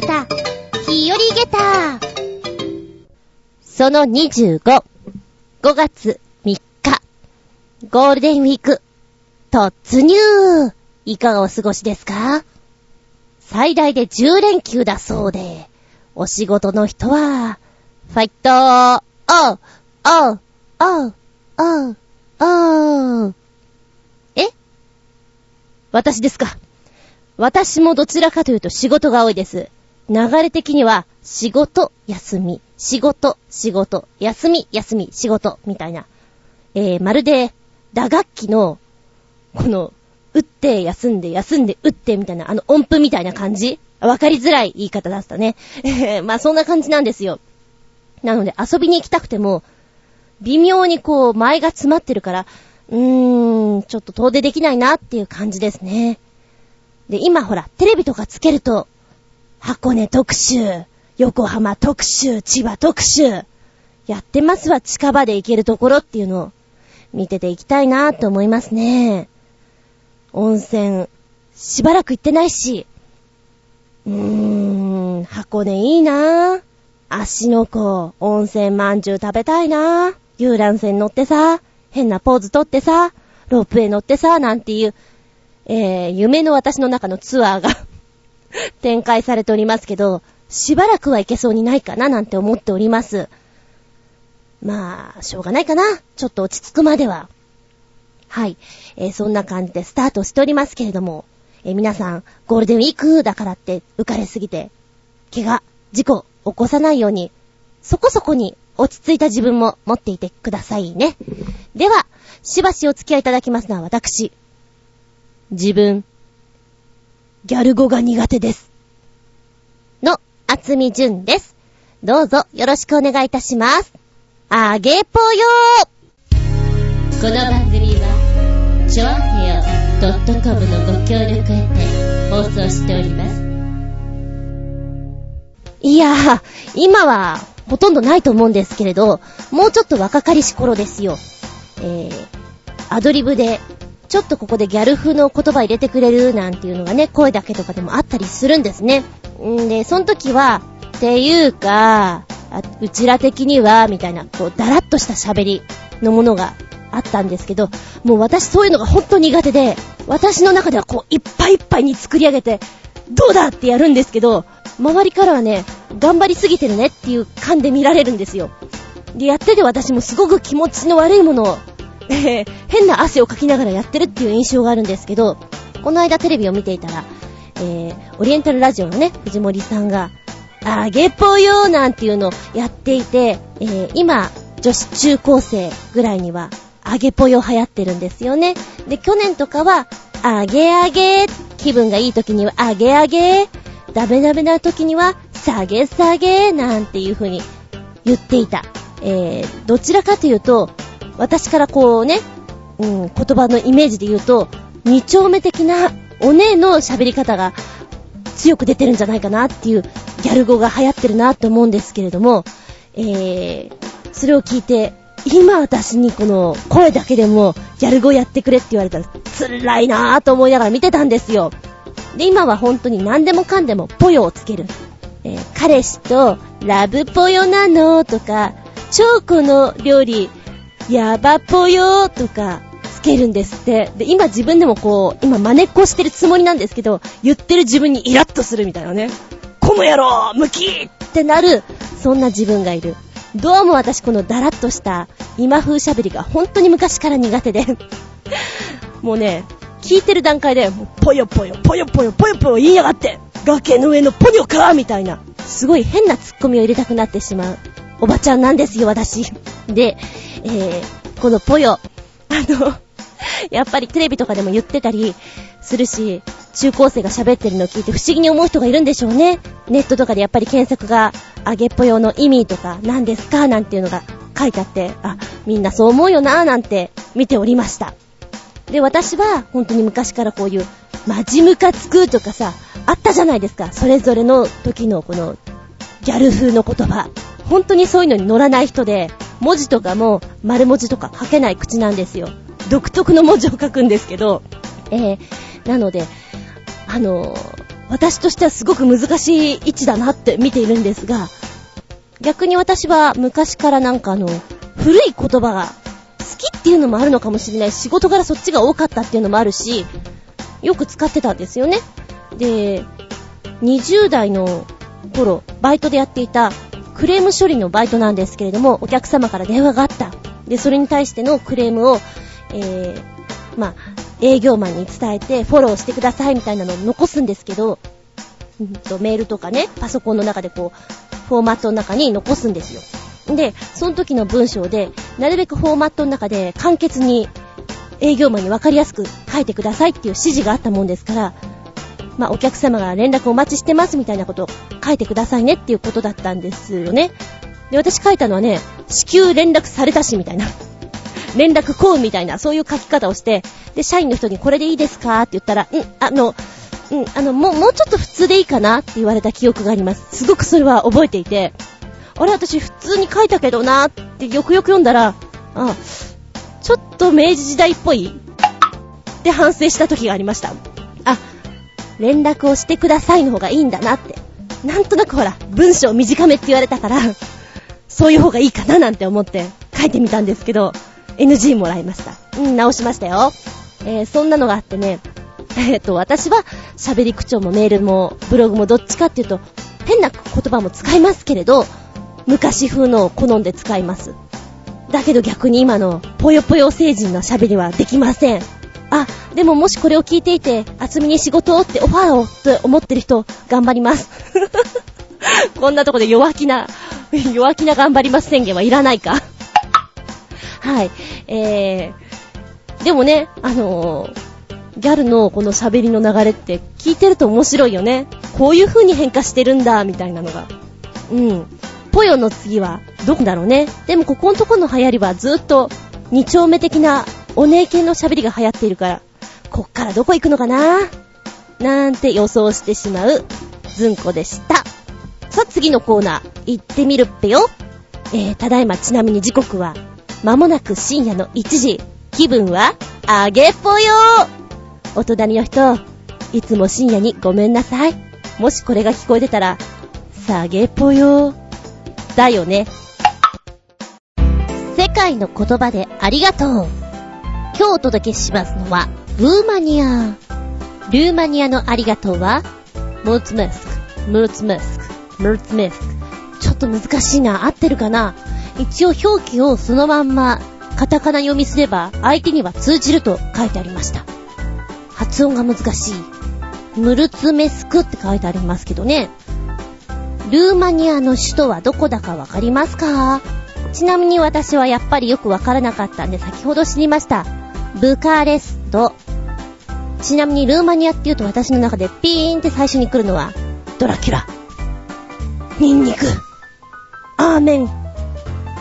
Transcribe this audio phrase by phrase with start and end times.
[0.00, 0.26] げた、
[0.86, 2.00] 日和げた。
[3.62, 4.60] その25、
[5.62, 6.60] 5月3日、
[7.90, 8.80] ゴールデンウィーク、
[9.50, 10.14] 突入。
[11.06, 12.44] いかがお過ごしですか？
[13.40, 15.68] 最大で10連休だそうで、
[16.14, 17.58] お仕事の人は、
[18.12, 18.48] ファイト。
[18.48, 19.58] ーおう
[20.04, 20.40] おう
[20.78, 21.14] おう
[21.58, 21.96] おう
[22.40, 23.34] おう。
[24.34, 24.48] え？
[25.92, 26.56] 私ですか。
[27.36, 29.68] 私もどちらかというと仕事が多いです。
[30.10, 36.04] 流れ的には、仕事、休み、仕事、仕事、休み、休み、仕事、みたいな。
[36.74, 37.52] えー、まるで、
[37.94, 38.78] 打楽器の、
[39.54, 39.92] この、
[40.34, 43.78] 打って、休んで、休んで、打って、みたいな、あの音符みたいな感じ？
[44.00, 45.54] わかりづらい言い方だったね。
[45.84, 47.38] えー、まあそんな感じなんですよ。
[48.22, 49.62] なので遊びに行きたくても、
[50.40, 52.46] 微妙にこう、前が詰まってるから、
[52.88, 56.18] うーん、ちょっと遠出できないなっていう感じですね。
[57.08, 58.88] で、今ほら、テレビとかつけると、
[59.60, 60.86] 箱根特集、
[61.18, 63.44] 横浜特集、千葉特集、
[64.06, 66.52] やってますわ、近場で行けるところっていうのを、
[67.12, 69.28] 見てていきたいなと思いますね。
[70.32, 71.08] 温泉、
[71.54, 72.86] しばらく行ってないし、
[74.06, 76.60] うーん、箱根いいな
[77.10, 83.12] 足の子、温泉まんじゅう食べたいな遊覧船乗ってさ、変なポーズ取ってさ、
[83.50, 84.94] ロープウェイ乗ってさ、なんていう、
[85.66, 87.68] えー、夢の私の中のツアーが
[88.82, 93.28] 展開されておりますけど、しばらくは行けそうにないかななんて思っております。
[94.62, 95.82] まあ、しょうがないかな。
[96.16, 97.28] ちょっと落ち着くまでは。
[98.28, 98.56] はい。
[98.96, 101.24] えー、そんな感じでスタートしておりますけれども、
[101.64, 104.70] えー、皆さん、ゴールデンウィークだからって浮かれすぎて、
[105.34, 105.62] 怪我、
[105.92, 107.30] 事故、起こさないように、
[107.82, 111.16] そこそこに落ち着いた自分も持っていてくださいね。
[111.74, 112.06] では、
[112.42, 114.32] しばしお付き合いいただきますのは私、
[115.50, 116.04] 自分、
[117.46, 118.70] ギャル語が苦手です。
[120.02, 121.56] の、あつみじゅんです。
[122.04, 123.94] どうぞよろしくお願いいたします。
[124.50, 125.46] あげぽよ
[127.18, 129.62] この番組は、ちょあへよ
[130.42, 133.40] .com のご協力へて放送しております。
[135.80, 136.40] いやー、
[136.74, 137.40] 今は
[137.70, 139.18] ほとんどないと思うんですけれど、
[139.50, 141.16] もうちょっと若かりし頃ですよ。
[141.80, 142.26] えー、
[142.90, 143.60] アドリブで
[144.10, 149.04] ちょっとここでギャル風の言葉入れてくれるなんていうのがね、声だけとかでもあったりするんですね。
[149.40, 150.62] んで、その時は、
[150.96, 152.26] っていうか、
[152.80, 155.62] うちら的には、みたいな、こう、だらっとした喋り
[156.02, 156.54] のものが
[156.90, 157.70] あったんですけど、
[158.02, 159.76] もう私そういうのがほんと苦手で、
[160.08, 162.58] 私の中ではこう、いっぱいいっぱいに作り上げて、
[163.12, 164.44] どうだってやるんですけど、
[164.80, 165.64] 周りからはね、
[166.00, 168.50] 頑張りすぎてるねっていう感で見られるんですよ。
[169.14, 171.58] で、やってて私もすごく気持ちの悪いものを
[172.10, 175.36] えー、変な汗をかきながらやってるっていう印象があるんですけど、
[175.82, 177.04] この間テレビを見ていたら、
[177.56, 180.10] えー、オリエンタルラジオのね、藤森さんが、
[180.62, 186.50] あげぽよなんていうのをやっていて、えー、今、女子中高生ぐらいには、
[186.82, 188.54] あげぽよ流行ってるんですよね。
[188.88, 189.86] で、去年とかは、
[190.22, 191.26] あげあげ
[191.56, 193.48] 気分がいい時には、あげあげ
[193.94, 197.40] ダメダメな時には、下げ下げなんていう風に
[198.04, 198.64] 言っていた。
[199.02, 200.68] えー、どちらかというと、
[201.20, 202.18] 私からこうね、
[202.78, 204.48] うん、言葉のイメージで言うと、
[204.84, 205.92] 二丁目的な
[206.22, 207.52] お姉の喋り方が
[208.36, 212.44] 強く出てるんじゃないかなっていうギャル語が流行ってるなって思うんですけれども、
[212.94, 213.70] えー、
[214.12, 214.94] それを聞いて、
[215.30, 219.04] 今私にこの声だけでもギャル語やってくれって言われたら
[219.38, 221.50] 辛いなぁと思いながら見てたんですよ。
[222.16, 224.64] で、今は本当に何でもかんでもぽよをつける。
[225.24, 228.54] えー、彼氏とラブぽよなのとか、
[228.90, 230.30] 超この料理
[230.90, 233.92] やばぽよーとか、つけるんですって。
[233.96, 239.08] で、今自分でもこう、今真似っこしてるつもりなんですけど、言ってる自分にイラッとするみたいなね。
[239.60, 241.62] この野郎ムキーってなる、
[242.02, 242.96] そんな自分がいる。
[243.36, 245.06] どうも私このダラッとした
[245.38, 247.64] 今風喋りが本当に昔から苦手で
[249.02, 249.44] もうね、
[249.82, 250.70] 聞いてる段階で、
[251.00, 257.58] ぽよぽよ、ぽよぽよ、ぽよぽよ言いやがって崖の上のポニョかみたいな、すごい変なツッコミを入れたくなってしまう。
[258.00, 259.32] おばちゃんなんですよ、私。
[259.68, 259.96] で、
[260.44, 261.78] えー、このぽよ、
[262.28, 262.74] あの、
[263.50, 265.14] やっぱりテレビとかでも言ってたり
[265.62, 266.22] するし、
[266.54, 269.38] 中高生が喋ってるのを聞いて不思議に思う人がいるんでしょうね。
[269.68, 271.12] ネットとかでやっぱり検索が、
[271.44, 274.02] あげっぽよの意味とか、何ですかなんていうのが
[274.38, 275.16] 書いてあって、あ、
[275.46, 277.94] みんなそう思うよなーなんて見ておりました。
[278.66, 280.66] で、私は本当に昔からこういう、
[281.06, 282.52] マジムカつくとかさ、
[282.86, 283.72] あったじゃないですか。
[283.72, 285.36] それぞれの時のこの、
[286.02, 287.08] ギャル風の言葉。
[287.48, 289.10] 本当にそういうのに乗らない人で、
[289.40, 292.28] 文字とかも丸文字とか書けない口なんですよ。
[292.70, 294.42] 独特の文字を書くんですけど、
[294.90, 295.18] えー、
[295.68, 296.04] なので、
[296.86, 297.34] あの
[297.88, 301.28] 私としてはすごく難しい位置だなって見ているんですが、
[302.20, 304.28] 逆に私は昔からなんかあの、
[304.76, 305.70] 古い言葉が好
[306.38, 307.72] きっていうのもあるのかもしれない。
[307.72, 309.84] 仕事柄そっちが多かったっていうのもあるし、
[310.62, 311.78] よく使ってたんですよね。
[312.36, 312.84] で、
[313.62, 314.66] 20代の
[315.16, 316.52] 頃、バイトでやっていた
[317.00, 320.10] クレーム処理のバイトなんですけれども、お客様から電話があった。
[320.46, 321.98] で、それに対してのクレームを、
[322.52, 323.02] えー、
[323.56, 323.74] まあ、
[324.20, 327.78] 営業マンに伝えてフォローしてくださいみたいなのを残すんですけど、
[328.60, 333.34] うんと、メールとかね、パソコンの中でこう、フォーマットの中に残すんですよ。
[333.34, 337.30] で、その時の文章で、なるべくフォーマットの中で簡潔に
[338.00, 341.32] 営業マンに分かりやすく書いてくださいっていう指示があったもんですから、
[342.20, 344.48] まあ、お客様が連絡お待ちしてますみたいなことを
[344.84, 347.10] 書いてくださいねっていうことだったんですよね。
[347.70, 350.44] で、私書いたのはね、至急連絡されたしみたいな。
[351.34, 353.42] 連絡こうみたいな、そういう書き方をして、
[353.74, 356.34] で、社員の人にこれでいいですかって言ったら、うん、あの、
[356.90, 360.04] うん、あの、もう、もうちょっと普通でいいかなって言われた記憶があります。
[360.12, 361.54] すごくそれは覚えていて、
[362.18, 365.14] あれ私普通に書いたけどなってよくよく読んだら、
[365.54, 365.74] あ、
[366.62, 368.12] ちょっと明治時代っぽい
[369.20, 370.52] って反省した時がありました。
[371.04, 371.16] あ、
[372.00, 374.16] 連絡をしてくださいの方がいいんだなって。
[374.64, 376.98] なんとなくほら、文章短めって言われたから、
[377.88, 379.44] そういう方がいいかななんて思って
[379.76, 380.72] 書いてみたんですけど、
[381.18, 382.40] NG もらいました。
[382.40, 383.32] うん、直しましたよ。
[383.84, 384.98] えー、そんなのがあってね、
[385.56, 386.44] えっ、と、私は
[386.76, 389.40] 喋り口調もメールもブログもどっちかっていうと、
[389.86, 391.64] 変な言葉も使いますけれど、
[392.26, 394.14] 昔風のを好んで使います。
[394.90, 398.59] だけど逆に今のぽよぽよ星人の喋りはできません。
[398.90, 404.10] あ、でももしこれを聞いていて、厚みに仕事をってオファーをと思ってる人、頑張ります。
[405.58, 406.66] こんなとこで弱気な、
[407.32, 409.20] 弱気な頑張ります宣言はいらないか。
[410.60, 410.90] はい。
[411.28, 414.14] えー、でもね、あのー、
[414.78, 418.06] ギャルのこの喋りの流れって聞いてると面白いよね。
[418.38, 420.46] こういう風に変化してるんだ、みたいなのが。
[421.12, 421.46] うん。
[421.92, 423.66] ぽよの次は、どこだろうね。
[423.86, 425.68] でもここのとこの流行りはずっと、
[426.10, 427.04] 二丁目的な
[427.36, 429.02] お姉系の喋りが流行っているから、
[429.50, 430.78] こっからどこ行くのかな？
[431.58, 433.24] なんて予想してしまう、
[433.74, 434.56] ずんこでした。
[435.30, 437.48] さあ次のコーナー、行ってみるっぺよ。
[438.12, 439.74] えー、ただいまちなみに時刻は、
[440.24, 441.80] まもなく深夜の1時。
[442.10, 442.74] 気分は、
[443.06, 443.94] あげぽよ
[444.96, 445.78] お隣の人、
[446.32, 447.94] いつも深夜にごめんなさい。
[448.38, 449.56] もしこれが聞こえてたら、
[450.26, 451.34] 下げぽよ
[452.16, 452.66] だよね。
[454.76, 456.79] 世界の言葉でありがとう。
[457.60, 460.16] 今日お届けしますのは、ルーマニア。
[460.90, 462.42] ルーマニアのありがとうは、
[463.04, 463.66] ムーツメス
[464.06, 465.84] ク、ムーツメスク、ムーツメスク。
[466.40, 467.44] ちょっと難しいな。
[467.44, 468.14] 合ってるかな？
[468.58, 470.40] 一応表記をそのまんま、
[470.76, 474.06] カタカナ読みすれば、相手には通じると書いてありました。
[474.94, 476.80] 発音が難しい。
[476.80, 479.10] ムルツメスクって書いてありますけどね。
[480.30, 483.20] ルーマニアの首都はどこだかわかりますか？
[483.74, 487.26] ちなみに私はやっぱりよくわからなかったんで先ほど知りました。
[487.80, 488.92] ブカレスト。
[490.02, 493.32] ちなみにルーマニアって言うと私の中でピーンって最初に来るのは、
[493.78, 494.26] ドラキュラ。
[495.58, 496.04] ニンニク。
[497.16, 497.68] アーメン。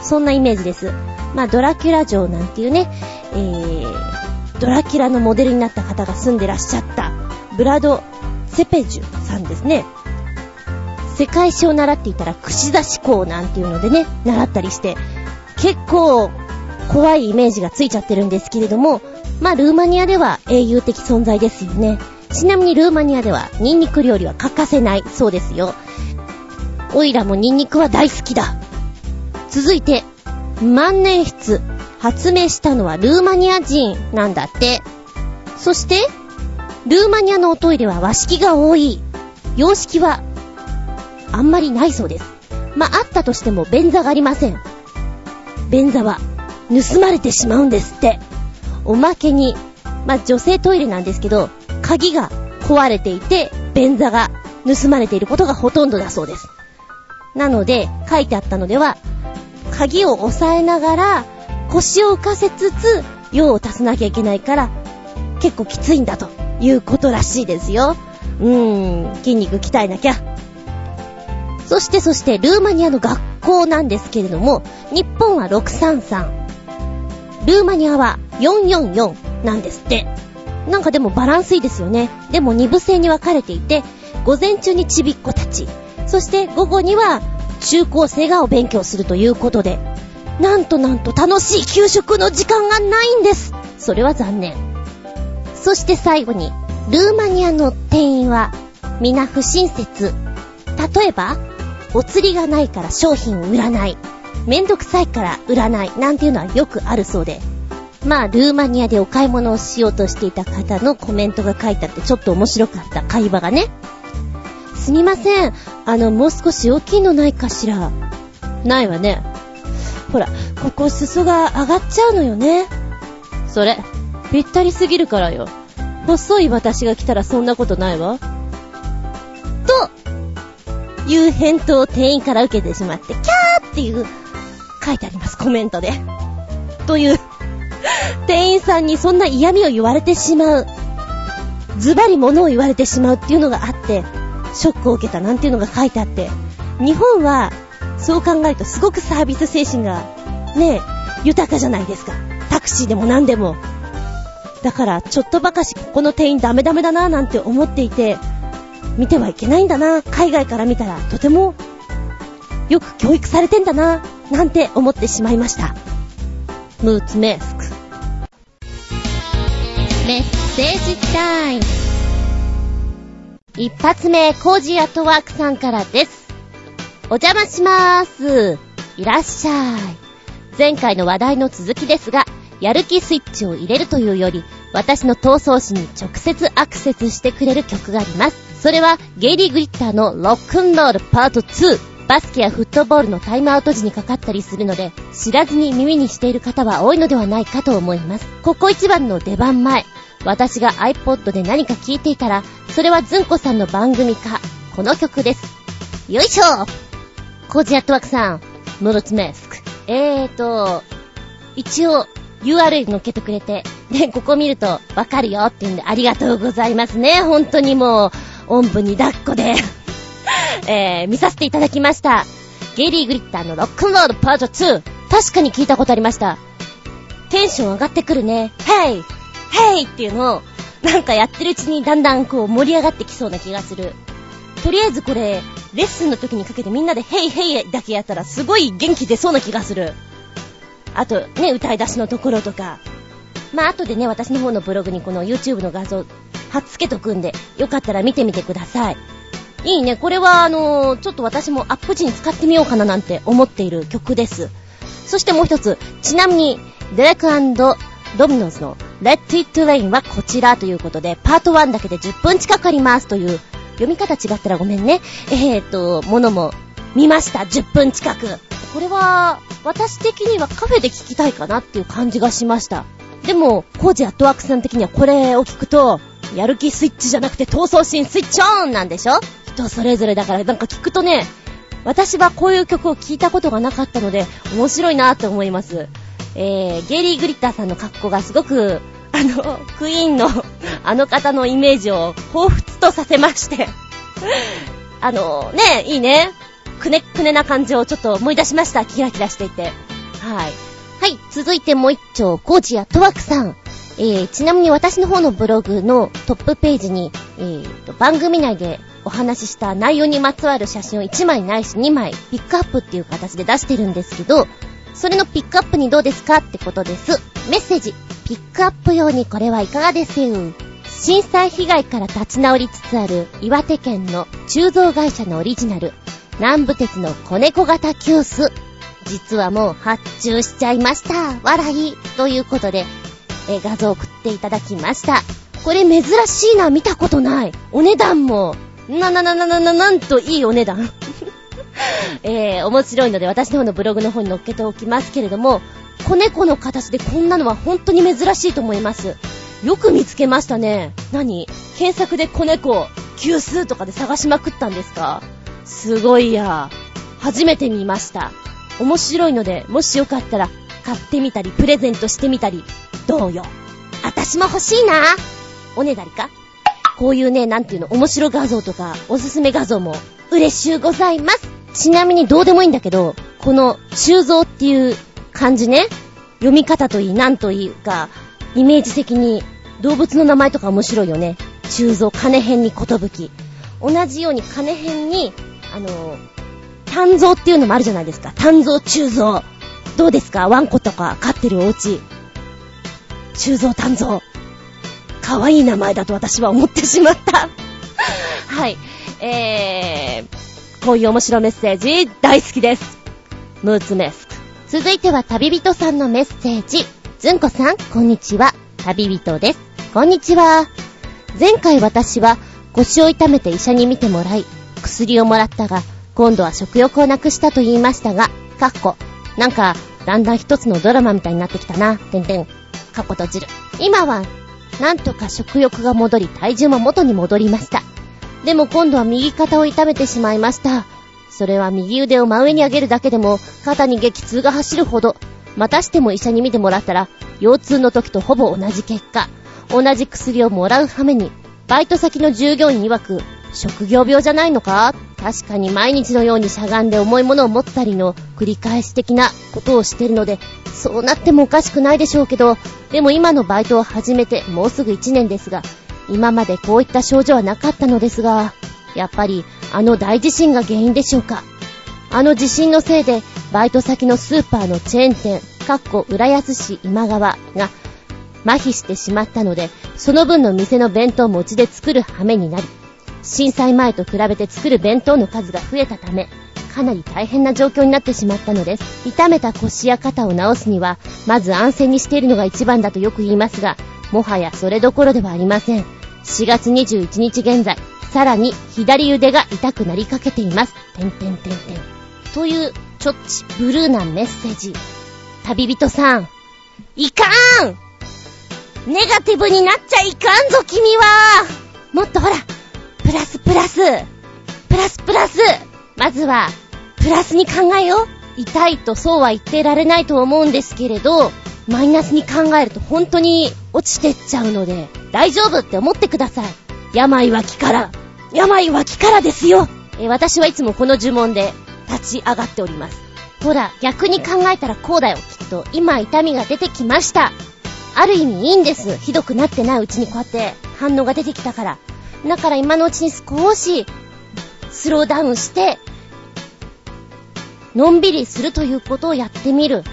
[0.01, 0.93] そんなイメージです。
[1.35, 2.89] まあ、ドラキュラ城なんていうね、
[3.33, 7.11] えー、ドラキュラのモデルになった方が住んでらっしゃった、
[7.57, 8.01] ブラド・
[8.47, 9.83] セペジュさんですね。
[11.17, 14.95] 世界史を習っていたら串刺し校なんていうのでね、習ったりして、
[15.57, 16.31] 結構
[16.89, 19.01] 怖いイメージがついちゃってるんですけれども、
[19.41, 21.99] まあルーマニアでは英雄的存在ですよね。
[22.31, 25.73] ちなみにルーマニアではニンニク料理は欠かせないそうですよ。
[26.93, 28.55] オイラもニンニクは大好きだ。
[29.49, 30.03] 続いて、
[30.61, 31.59] 万年筆。
[31.99, 34.81] 発明したのはルーマニア人なんだって。
[35.57, 36.07] そして、
[36.87, 39.01] ルーマニアのおトイレは和式が多い。
[39.57, 40.21] 洋式は
[41.31, 42.25] あんまりないそうです。
[42.75, 44.59] まあ、あったとしても便座がありません。
[45.69, 46.19] 便座は
[46.69, 48.19] 盗まれてしまうんですって。
[48.89, 49.53] おまけに、
[50.07, 51.49] まあ、女性トイレなんですけど、
[51.83, 52.31] 鍵が
[52.61, 54.31] 壊れていて、便座が
[54.65, 56.47] 盗まれていることがほとんどだそうです。
[57.35, 58.97] なので、書いてあったのでは、
[59.69, 61.25] 鍵を押さえながら、
[61.69, 64.69] 腰を浮かせつつ、用を足さなきゃいけないから、
[65.39, 66.27] 結構きついんだと
[66.59, 67.95] いうことらしいですよ。
[68.41, 70.15] うーん、筋肉鍛えなきゃ。
[71.67, 76.39] そしてそしてルーマニアの学校なんですけれども、日本は633。
[77.45, 80.07] ルーマニアは444なんですって。
[80.67, 82.09] なんかでもバランスいいですよね。
[82.31, 83.83] でも二部制に分かれていて、
[84.25, 85.67] 午前中にちびっ子たち、
[86.07, 87.21] そして午後には
[87.61, 89.79] 中高生がお勉強するということで、
[90.39, 93.53] なんとなんと楽しい給食の時間がないんです。
[93.77, 94.55] それは残念。
[95.55, 96.51] そして最後に、
[96.89, 98.53] ルーマニアの店員は
[99.01, 100.13] 皆不親切。
[100.95, 101.37] 例えば、
[101.93, 103.97] お釣りがないから商品を売らない。
[104.45, 105.91] めんどくさいから売らない。
[105.97, 107.41] なんていうのはよくあるそうで。
[108.05, 113.67] まあ、ルーマニアでお買い物をしようとしていた方のコメントが書いてあってちょっと面白かった会話がね。
[114.75, 115.53] すみません。
[115.85, 117.91] あの、もう少し大きいのないかしら？
[118.63, 119.21] ないわね。
[120.11, 120.27] ほら、
[120.61, 122.65] ここ裾が上がっちゃうのよね。
[123.47, 123.77] それ、
[124.31, 125.47] ぴったりすぎるからよ。
[126.07, 128.17] 細い私が来たらそんなことないわ。
[129.67, 134.05] と、いう返答を店員から受けてしまって、キャーっていう、
[134.83, 135.91] 書いてあります、コメントで。
[136.87, 137.19] という、
[138.27, 140.67] 店員さんにそんな嫌味を言われてしまう。
[141.77, 144.03] ズバリ物を言われてしまうっていうのがあって、
[144.53, 146.29] ショックを受けたなんていうのが書いてあって、
[146.79, 147.51] 日本は、
[147.97, 150.03] そう考えるとすごくサービス精神が、
[150.55, 150.81] ね、
[151.23, 152.13] 豊かじゃないですか。
[152.49, 153.55] タクシーでも何でも。
[154.63, 158.17] だから、ちょっとばかしここの店員ダメダメだななんて思っていて、
[158.97, 161.53] 見てはいけないんだな、海外から見たらとても
[162.69, 165.75] よく教育されてんだな、なんて思ってしまいました。
[166.83, 167.78] ムーツメスク。
[170.09, 171.61] メッセージタイム。
[173.55, 176.29] 一発目、コージーアットワークさんからです。
[177.11, 178.57] お邪魔しまーす。
[178.97, 179.79] いらっしゃい。
[180.57, 182.25] 前回の話題の続きですが、
[182.59, 188.63] やる気スイッチを入れるというより、私の闘争心に直接アクセスしてくれる曲があります。
[188.63, 191.79] それは、ゲイリー・グリッターのロックンロールパート2。
[192.07, 198.25] バスケやフットボールのタイムアウト時にかかったりするので、知らずに耳にしている方は多いのではないかと思います。
[198.41, 199.85] ここ一番の出番前、
[200.25, 204.39] 私が iPod で何か聞いていたら、それはずんこさんの番組か、
[204.75, 205.59] この曲です。
[206.09, 206.65] よいしょ
[207.47, 208.41] コージアットワークさん、
[208.81, 209.57] ムロツメスク。
[209.87, 210.83] えーと、
[211.55, 212.05] 一応、
[212.43, 217.21] URL 乗っけてくれて、で、ここ見るとわかるよって言うんでありがとうございますね。
[217.21, 218.11] 本当にもう、
[218.47, 219.55] おんぶに抱っこで
[220.67, 222.25] えー、見させていただきました。
[222.75, 224.81] ゲイリー・グリッターのロックンロールパート2。
[225.09, 226.37] 確かに聞いたことありました。
[227.29, 228.51] テンション上がってくるね。
[228.65, 229.18] ヘイ
[229.51, 230.41] ヘイっていうのを、
[230.83, 233.93] なんかやってるうちにだんだんこう盛り上がってきそうな気がする。
[234.63, 235.41] とりあえずこれ、
[235.73, 239.93] レッスンの時にかけてみんなでヘイヘイだけやったらすごい元気出そうな気がする。
[240.95, 242.79] あと、ね、歌い出しのところとか。
[243.53, 246.05] まあ、後でね、私の方のブログにこの YouTube の画像、
[246.51, 248.97] 貼っつけとくんで、よかったら見てみてください。
[249.65, 249.95] いいね。
[249.95, 254.49] これは、あのー、ちょっと私もアップ時に使ってみようかななんて思っている曲です。
[255.05, 256.59] そしてもう一つ、ちなみに、
[256.95, 257.29] デレク
[258.17, 263.39] ドミノスの Let It Rain はこちらということで、パート1だけで10分近くありますという、
[263.73, 264.99] 読み方違ったらごめんね。
[265.31, 266.51] えーと、ものも
[266.95, 267.39] 見ました。
[267.39, 268.27] 10分近く。
[268.73, 272.85] これは、私的にはカフェで聞きたいかなっていう感じがしました。
[273.25, 275.99] でも、コージアットワークさん的にはこれを聞くと、
[276.35, 279.13] やる気スイッチじゃなくて闘争心スイッチオンなんでしょ？
[279.47, 281.25] 人それぞれだからなんか聞くとね、
[281.85, 284.25] 私はこういう曲を聴いたことがなかったので、
[284.55, 285.87] 面白いなって思います。
[286.35, 288.81] えー、ゲイリー・グリッターさんの格好がすごく、
[289.11, 290.29] あの、クイーンの
[290.83, 293.67] あの方のイメージを彷彿とさせまして
[295.01, 296.31] あの、ね、いいね。
[296.79, 298.85] くねくねな感じをちょっと思い出しました。
[298.85, 299.63] キラキラしていて。
[299.63, 299.71] はい。
[301.01, 303.55] はい、続いてもう一丁、コージア・トワクさん。
[303.97, 314.47] えー、ちなみに私の方のブログのトップページに、えーと、番組内でお話しした内容にまつわる写真を1枚ないし2枚ピックアップっていう形で出してるんですけど、
[314.93, 317.21] それのピックアップにどうですかってことです。
[317.49, 317.93] メッセージ、
[318.25, 320.53] ピックアップ用にこれはいかがですよ
[320.83, 325.93] 震災被害から立ち直りつつある岩手県の鋳造会社のオリジナル、
[326.39, 328.51] 南部鉄の子猫型急須。
[329.05, 331.39] 実はもう発注しちゃいました。
[331.41, 331.95] 笑い。
[332.17, 332.85] ということで、
[333.49, 335.21] え画像送っていただきました。
[335.63, 337.51] これ珍しいな、見たことない。
[337.71, 338.55] お値段も、
[338.87, 340.89] なななななな、なんといいお値段。
[342.23, 345.61] えー、面白いので私の方のブログの方に載っけておきますけれども、
[346.07, 349.15] 子猫の形でこんなのは本当に珍しいと思います。
[349.63, 350.93] よく見つけましたね。
[351.11, 351.47] 何？
[351.77, 355.21] 検索で子猫、急数とかで探しまくったんですか？
[355.65, 356.69] すごいや。
[357.19, 358.31] 初めて見ました。
[358.79, 360.49] 面白いので、もしよかったら
[360.85, 362.63] 買ってみたり、プレゼントしてみたり、
[363.07, 363.43] どうよ。
[364.03, 364.93] あたしも欲しいな。
[365.75, 366.29] おねだりか？
[366.97, 369.95] こういうね、なんていうの、面白画像とか、おすすめ画像も、
[370.31, 371.58] 嬉しゅうございます。
[371.73, 374.95] ちなみにどうでもいいんだけど、この、修造っていう
[375.33, 375.87] 漢字ね、
[376.35, 378.09] 読み方といい、なんといいか、
[378.55, 379.43] イメージ的に、
[379.81, 381.37] 動物の名前とか面白いよね。
[381.69, 383.31] 修造、金編にことぶき。
[383.81, 385.31] 同じように金編に、
[385.73, 386.17] あの、
[386.85, 388.31] 単造っていうのもあるじゃないですか。
[388.35, 389.43] 単造、中造。
[389.97, 390.49] どうですか？
[390.49, 391.99] ワンコとか飼ってるお家。
[393.35, 394.21] 中蔵丹蔵。
[395.21, 397.47] かわいい名前だと私は思ってしまった。
[398.47, 398.77] はい。
[399.21, 400.37] えー、
[400.83, 402.97] こういう面白メッセージ大好きです。
[403.63, 404.35] ムーツメスク。
[404.67, 406.85] 続いては旅人さんのメッセージ。
[407.19, 408.53] ずんこさん、こんにちは。
[408.77, 409.59] 旅人です。
[409.93, 410.67] こんにちは。
[411.39, 412.37] 前回私は
[412.71, 414.45] 腰を痛めて医者に見てもらい、
[414.81, 415.81] 薬をもらったが、
[416.15, 418.95] 今度は食欲をなくしたと言いましたが、かっこ、
[419.37, 422.45] なんか、だんだん一つのドラマみたいになってきたな、てんてん。
[422.45, 423.47] かっこ閉じる。
[423.79, 424.23] 今は、
[424.79, 427.81] なんとか食欲が戻り、体重も元に戻りました。
[428.45, 430.85] でも今度は右肩を痛めてしまいました。
[431.29, 435.15] それは右腕を真上に上げるだけでも、肩に激痛が走るほど。
[435.55, 437.07] またしても医者に見てもらったら、
[437.39, 439.29] 腰痛の時とほぼ同じ結果。
[439.69, 441.31] 同じ薬をもらうはめに、
[441.67, 443.21] バイト先の従業員曰く、
[443.53, 444.93] 職業病じゃないのか？
[445.17, 450.39] 確かに毎日のようにしゃがんで重いものを持ったりの繰り返し的なことをしてるので、
[450.73, 452.57] そうなってもおかしくないでしょうけど、
[452.91, 455.61] でも今のバイトを始めてもうすぐ1年ですが、
[456.11, 458.53] 今までこういった症状はなかったのですが、
[458.95, 461.43] やっぱりあの大地震が原因でしょうか。
[462.11, 467.69] あの地震のせいで、バイト先のスーパーのチェーン店、かっこ浦安市今川が
[468.45, 472.63] 麻痺してしまったので、その分の店の弁当もうちで作る羽目になり、
[473.21, 476.27] 震災前と比べて作る弁当の数が増えたため、
[476.73, 479.07] かなり大変な状況になってしまったのです。
[479.07, 480.97] 痛めた腰や肩を治すには、
[481.27, 483.77] まず安静にしているのが一番だとよく言いますが、
[484.11, 485.98] もはやそれどころではありません。
[486.23, 487.77] 4月21日現在、
[488.11, 490.73] さらに左腕が痛くなりかけています。
[490.95, 491.77] てんてんてんてん。
[492.33, 494.73] という、ちょっちブルーなメッセージ。
[495.43, 496.27] 旅人さん、
[496.95, 497.77] いかーん
[498.91, 501.45] ネガティブになっちゃいかんぞ、君は
[501.93, 502.35] もっとほら、
[503.03, 503.81] プラスプラス
[504.69, 505.39] プラスプラス
[505.97, 506.49] まずは、
[506.97, 508.07] プラスに考えよう。
[508.37, 511.31] 痛いとそうは言ってられないと思うんですけれど、
[511.69, 516.45] マイナスに考えると本当に落ちてっちゃうので、大丈夫って思ってください。
[516.93, 517.91] 病は気から。
[518.33, 519.67] 病は気からですよ。
[519.99, 521.53] え私はいつもこの呪文で
[521.87, 522.99] 立ち上がっております。
[523.43, 525.63] ほら、逆に考えたらこうだよ、きっと。
[525.71, 527.31] 今痛みが出てきました。
[527.95, 528.97] ある意味いいんです。
[528.97, 531.77] ひどくなってないうちにこうやって反応が出てきたから。
[532.27, 533.85] だから今のうちに少し
[534.71, 535.77] スローダウンして、
[537.75, 539.83] のんびりするということをやってみる。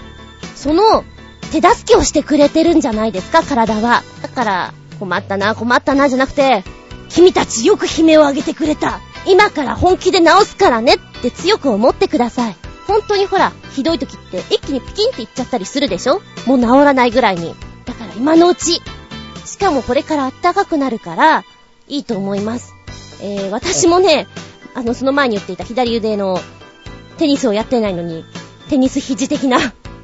[0.55, 1.03] その
[1.47, 4.03] 手助けをしてくれてるんじゃないですか、体は。
[4.21, 6.63] だから、困ったな、困ったな、じゃなくて、
[7.09, 8.99] 君たちよく悲鳴を上げてくれた。
[9.25, 12.55] 今から本気で治すからねって強く思ってください。
[12.87, 16.21] 本当にほら、ひどい時って一気にピキンっていっちゃったりするでしょ？
[16.45, 17.53] もう治らないぐらいに。
[17.85, 18.81] だから今のうち。
[19.45, 21.43] しかもこれから暖かくなるから、
[21.87, 22.73] いいと思います。
[23.21, 24.27] えー、私もね、
[24.75, 26.39] あの、その前に言っていた左腕の
[27.17, 28.23] テニスをやってないのに、
[28.69, 29.57] テニス肘的な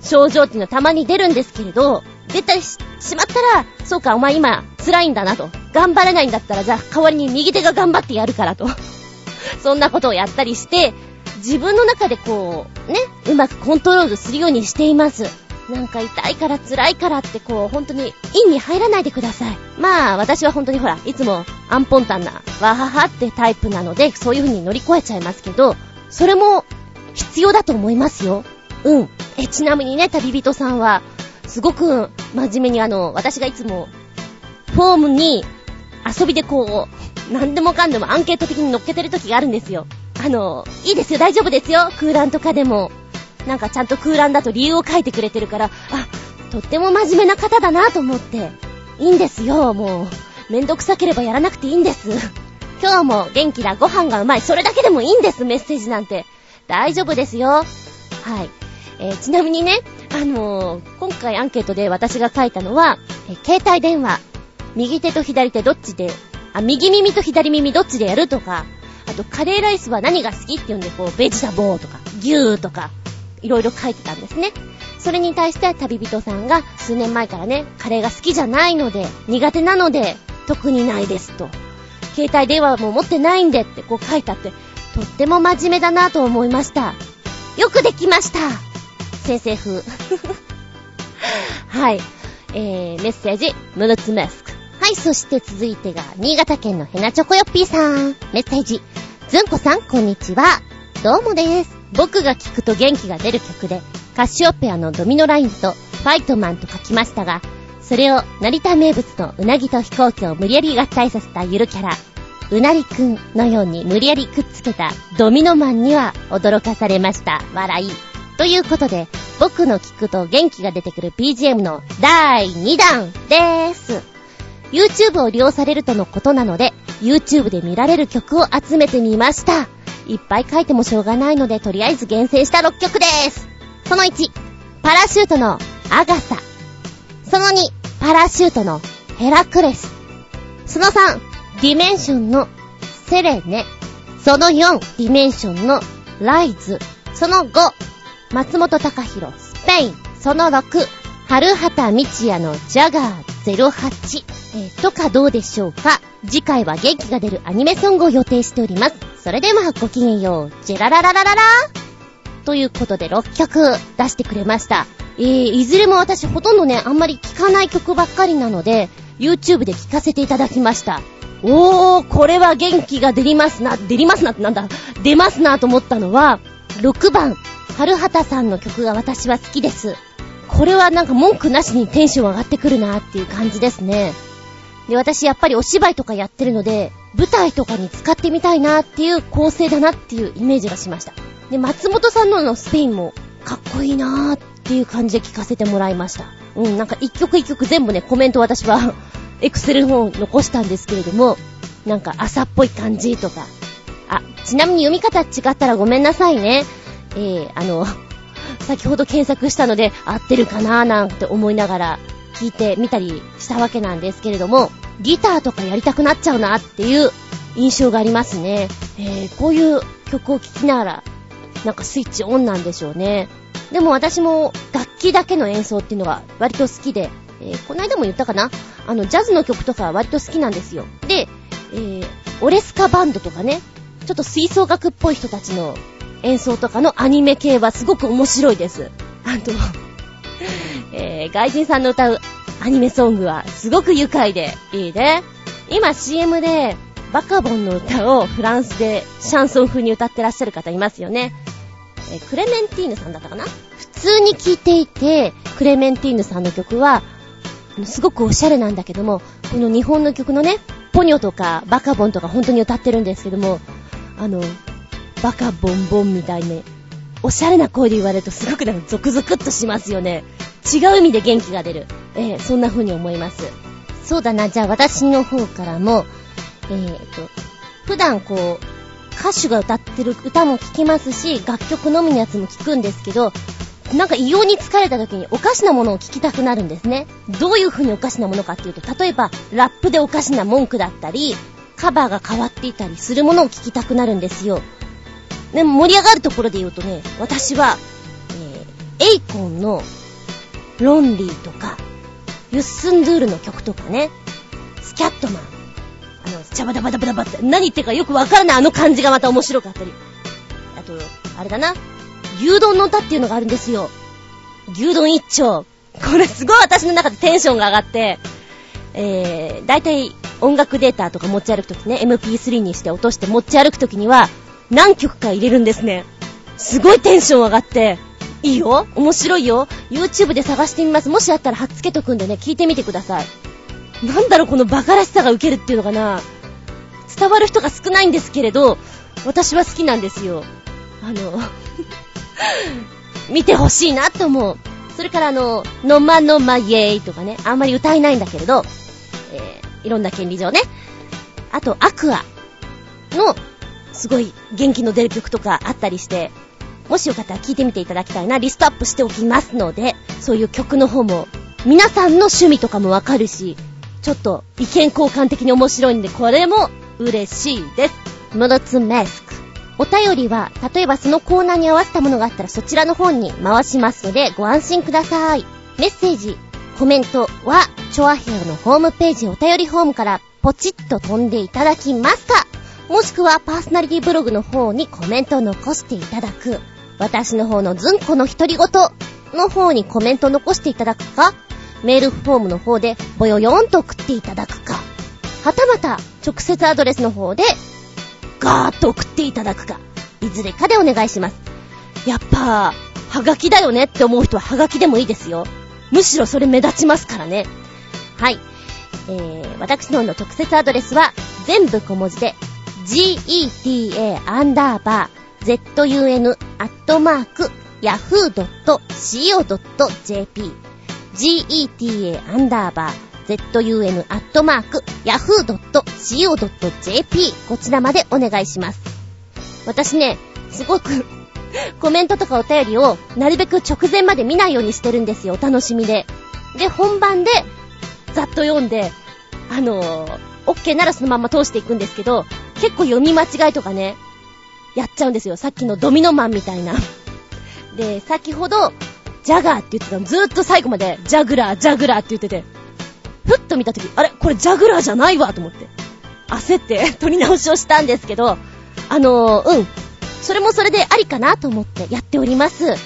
[0.03, 2.77] 症状っていうのはたまに出るんですけれど、出たりし
[3.15, 5.49] まったら、そうか、お前今辛いんだなと。
[5.73, 8.67] 頑張れないんだったら、じゃあ代わりに右手が頑張ってやるからと。
[9.61, 10.93] そんなことをやったりして、
[11.37, 15.25] 自分の中でこう、ね、うまくコントロールするようにしています。
[15.69, 19.57] なんか痛いから辛いからってこう、本当に、陰に入らないでください。
[19.79, 25.75] まあ、私は本当にほら、いつもアンポンタンな、わははってタイプなので、そういう風に乗り越えちゃいますけど、
[26.09, 26.65] それも、
[27.13, 28.43] 必要だと思いますよ。
[28.83, 29.09] うん。
[29.37, 31.01] え、ちなみにね、旅人さんは、
[31.47, 33.87] すごく真面目にあの、私がいつも、
[34.73, 35.43] フォームに
[36.19, 36.87] 遊びでこ
[37.29, 39.85] う、なんでもかんでもアンケート的に乗っけてる時があるんですよ。
[40.23, 41.89] あの、いいですよ、大丈夫ですよ。
[41.99, 42.91] 空欄とかでも。
[43.47, 45.69] なんかちゃんと空欄だと理由を書いてくれてるから、あ、
[46.51, 48.51] とっても真面目な方だなと思って。
[48.99, 50.07] いいんですよ、もう。
[50.49, 52.09] めんどくさければやらなくていいんです。
[52.81, 56.25] 今日も元気だ、ご飯がうまい、それだけでもいいんです、メッセージなんて。
[56.67, 57.49] 大丈夫ですよ。
[57.49, 58.62] はい。
[59.03, 59.81] えー、ちなみにね、
[60.13, 62.97] あのー、今回アンケートで私が書いたのは、
[63.29, 64.21] えー、携帯電話、
[64.77, 66.09] 右手と左手どっちで、
[66.53, 68.65] あ、右耳と左耳どっちでやるとか、
[69.05, 72.91] あとカレーライスは何が好きって言うんで、こう、ベジタボーとか、牛とか、
[73.41, 74.53] いろいろ書いてたんですね。
[74.99, 80.15] それに対して旅人さんが数年前からね、カレーが好きじゃないので、苦手なので、
[80.47, 81.49] 特にないですと。
[82.15, 84.53] 携帯電話も持ってないんでってこう書いてあって、
[84.95, 86.93] とっても真面目だなと思いました。
[87.57, 88.72] よくできました
[89.23, 89.81] 先生風。
[91.69, 92.01] はい。
[92.53, 94.51] えー、メッセージ、ムルツメスク。
[94.79, 98.15] はい、そして続いてが、新潟県のヘナチョコヨッピーさん。
[98.31, 98.81] メッセージ。
[99.29, 100.61] ずんこさん、こんにちは。
[101.03, 101.71] どうもです。
[101.93, 103.81] 僕が聴くと元気が出る曲で、
[104.15, 107.41] カシオペアのドミノラインとファイトマンと書きましたが、
[107.81, 111.97] それを成田名物のうなぎと飛行機を無理やり合体させたゆるキャラ、
[112.51, 117.41] うなりくんのように無理やりくっつけたドミノマンには驚かされました。
[117.53, 118.12] 笑い。
[118.43, 119.07] ということで、
[119.39, 124.03] 僕の聞くと元気が出てくる BGM の第2弾です。
[124.73, 129.69] YouTube を利用されるとのことなので、YouTube で見られる曲を集めてみました。
[130.07, 133.47] いっぱい書いてもしょうがないので、とりあえず厳選した6曲です。
[133.85, 134.29] その1、
[134.81, 135.57] パラシュートの
[135.89, 136.35] アガサ。
[137.23, 137.53] その2、
[138.01, 138.81] パラシュートの
[139.19, 139.89] ヘラクレス。
[140.65, 141.17] その3、
[141.61, 142.49] ディメンションの
[143.05, 143.63] セレネ。
[144.21, 145.79] その4、ディメンションの
[146.19, 146.79] ライズ。
[147.13, 147.92] その5、
[148.33, 149.93] 松本隆弘、スペイン。
[150.19, 150.87] その6、
[151.27, 154.25] 春畑道也のジャガー08。
[154.55, 156.01] えー、とかどうでしょうか？
[156.25, 158.95] 次回は元気が出るアニメソングを予定しております。
[159.21, 160.65] それではごきげんよう。
[160.65, 161.41] ジェララララララ
[162.45, 163.59] ということで6曲
[163.97, 164.87] 出してくれました。
[165.19, 171.01] えー、いずれも私ほとんどね、あんまり聴かない曲ばっかりなので、YouTube で聴かせていただきました。
[171.43, 174.67] おー、これは元気が出りますな、出りますなってなんだ、
[175.03, 176.39] 出ますなと思ったのは、
[176.79, 177.35] 6番、
[177.77, 179.95] 春畑さんの曲が私は好きです。
[180.47, 184.13] これはなんか文句なしにテンション上がってくるなっていう感じですね。
[184.87, 191.13] で、私やっぱりお芝居とかやってるので、舞台とかに使ってみたいなっていう構成だなっていうイメージがしました。
[191.49, 196.25] で、松本さんののスペインもかっこいいなーっていう感じで聞かせてもらいました。
[196.55, 198.93] うん、なんか一曲一曲全部ね、コメント私は
[199.41, 201.37] エクセルの方残したんですけれども、
[201.85, 203.45] なんか朝っぽい感じとか。
[204.09, 206.63] あ、ちなみに読み方違ったらごめんなさいね。
[207.15, 207.85] えー、あの、
[208.67, 211.99] 先ほど検索したので合ってるかなーなんて思いながら
[212.35, 214.71] 聞いてみたりしたわけなんですけれども、
[215.01, 217.11] ギターとかやりたくなっちゃうなっていう
[217.55, 218.67] 印象がありますね。
[218.97, 221.03] えー、こういう曲を聴きながら、
[221.65, 223.27] なんかスイッチオンなんでしょうね。
[223.71, 227.09] でも私も楽器だけの演奏っていうのが割と好きで、
[227.41, 228.51] えー、この間も言ったかな？
[228.85, 230.85] あの、ジャズの曲とか割と好きなんですよ。
[231.07, 231.27] で、
[231.73, 232.05] えー、
[232.41, 233.61] オレスカバンドとかね、
[234.05, 235.75] ちょっと吹奏楽っぽい人たちの
[236.23, 238.89] 演奏とかのアニメ系はすごく面白いです。
[239.25, 239.51] あと、
[240.93, 242.19] えー、外人さんの歌う
[242.61, 245.23] アニメソングはすごく愉快でいいね。
[245.69, 246.75] 今 CM で
[247.11, 251.33] バカボンの歌をフランスでシャンソン風に歌ってらっしゃる方いますよね。
[252.11, 253.43] えー、クレメンティーヌさんだったかな？
[253.43, 257.03] 普通に聴いていて、クレメンティーヌさんの曲は、
[257.85, 260.57] すごくおしゃれなんだけども、この日本の曲のね、
[260.91, 263.59] ポニョとかバカボンとか本当に歌ってるんですけども、
[264.17, 264.41] あの、
[265.23, 266.63] バカボンボンみたいに、
[267.23, 270.25] おしゃれな声で言われるとすごくなんかゾクゾクっとしますよね。
[270.71, 271.87] 違う意味で元気が出る。
[272.15, 273.41] えー、そんな風に思います。
[274.03, 276.03] そうだな、じゃあ私の方からも、
[276.69, 277.29] えーと、
[277.85, 278.59] 普段こう、
[279.17, 283.31] 歌手が歌ってる歌も聴きますし、楽曲のみのやつも聴くんですけど、
[283.95, 287.07] なんか異様に疲れた時におかしなものを聞きたくなるんですね。
[287.39, 291.33] どういう風におかしなものかっていうと、例えば、ラップでおかしな文句だったり、
[291.77, 294.61] カバーが変わっていたりするものを聞きたくなるんですよ。
[295.53, 297.77] でも盛り上がるところで言うとね、私は、
[298.99, 299.81] えー、エイコンの
[300.79, 301.77] ロンリーとか、
[302.51, 304.09] ユッスンドゥールの曲とかね、
[304.81, 305.43] スキャットマン、
[306.25, 309.93] あの、チャバダバダバダバって、何言ってるかよくわからないあの感じがまた面白かったり。
[310.77, 310.93] あと、
[311.39, 311.73] あれだな、
[312.37, 313.89] 牛丼の歌っていうのがあるんですよ。
[314.71, 315.65] 牛丼一丁。
[315.93, 318.17] これすごい私の中でテンションが上がって、
[318.95, 320.11] えー、だいたい
[320.41, 324.29] 音楽データとか持ち歩くときね、MP3 にして落として持ち歩くときには、
[324.73, 326.05] 何曲か入れるんですね。
[326.57, 327.97] すごいテンション上がって、
[328.41, 331.09] いいよ面白いよ !YouTube で探してみます。
[331.09, 333.25] もしあったら貼っつけとくんでね、聞いてみてください。
[334.05, 336.21] なんだろう、このバカらしさが受けるっていうのかな
[337.17, 338.77] 伝わる人が少ないんですけれど、
[339.25, 340.43] 私は好きなんですよ。
[341.01, 341.39] あの
[343.29, 344.57] 見てほしいなと思う。
[344.95, 348.63] それからあの、のまのまイエーイとかね、あんまり歌えないんだけれど、
[349.31, 350.61] えー、いろんな権利上ね。
[351.51, 352.23] あと、アクア
[353.11, 353.35] の、
[353.93, 356.31] すごい元気の出る曲とかあったりして、
[356.89, 361.27] もしよかったら聴いてみていただきたいな、リストアップしておきますので、そういう曲の方も、
[361.65, 363.55] 皆さんの趣味とかもわかるし、
[364.01, 367.93] ちょっと意見交換的に面白いんで、これも嬉しいです。
[368.33, 369.33] ムロツメスク。
[369.77, 375.45] お便りは、例えばそのコーナーに合わせたものがあったらそちらの方に回しますので、ご安心ください。
[375.79, 376.37] メッセージ、
[376.77, 382.45] コメントは、チョアヘアのホームページお便りフォームからポチッと飛んでいただきますか
[382.89, 386.59] もしくはパーソナリティブログの方にコメントを残していただく。
[386.99, 388.67] 私の方のズンコの独り言
[389.33, 391.33] の方にコメントを残していただくか、
[391.83, 394.75] メールフォームの方でぼよよんと送っていただくか、
[395.43, 397.43] はたまた直接アドレスの方で
[398.39, 399.79] ガーッと送っていただくか、
[400.21, 401.35] いずれかでお願いします。
[402.07, 402.73] やっぱ、
[403.09, 405.45] はがきだよねって思う人ははがきでもいいですよ。
[405.91, 407.45] むしろそれ目立ちますからね。
[408.17, 408.39] はい。
[409.09, 411.13] えー、私の方の特設アドレスは
[411.45, 412.35] 全部小文字で
[412.85, 417.49] geta アンダーバー zun アットマーク
[417.81, 418.51] yahoo.co.jp
[421.15, 425.73] geta アンダーバー zun アットマーク yahoo.co.jp
[427.47, 428.81] こちらまでお願いします。
[429.65, 430.17] 私ね、
[430.51, 431.05] すごく
[431.79, 436.05] コメントとかお便りをなるべく直前まで見ないようにしてるんですよ、お楽しみで。
[436.57, 437.31] で、本番で
[438.13, 438.91] ざっと読んで、
[439.49, 442.25] あのー、OK ならそのまま通していくんですけど、
[442.63, 443.97] 結構読み間違いとかね、
[444.73, 445.35] やっちゃうんですよ。
[445.35, 446.73] さっきのドミノマンみたいな。
[447.75, 448.71] で、先ほど、
[449.25, 452.45] ジャガーって言ってたの、ずーっと最後まで、ジャグラー、ジャグラーって言ってて、
[453.27, 454.11] ふっと見たとき、あれ？
[454.17, 455.67] これジャグラーじゃないわと思って。
[456.29, 458.37] 焦って 撮り直しをしたんですけど、
[458.87, 459.67] あのー、うん。
[460.21, 462.77] それもそれでありかなと思ってやっております。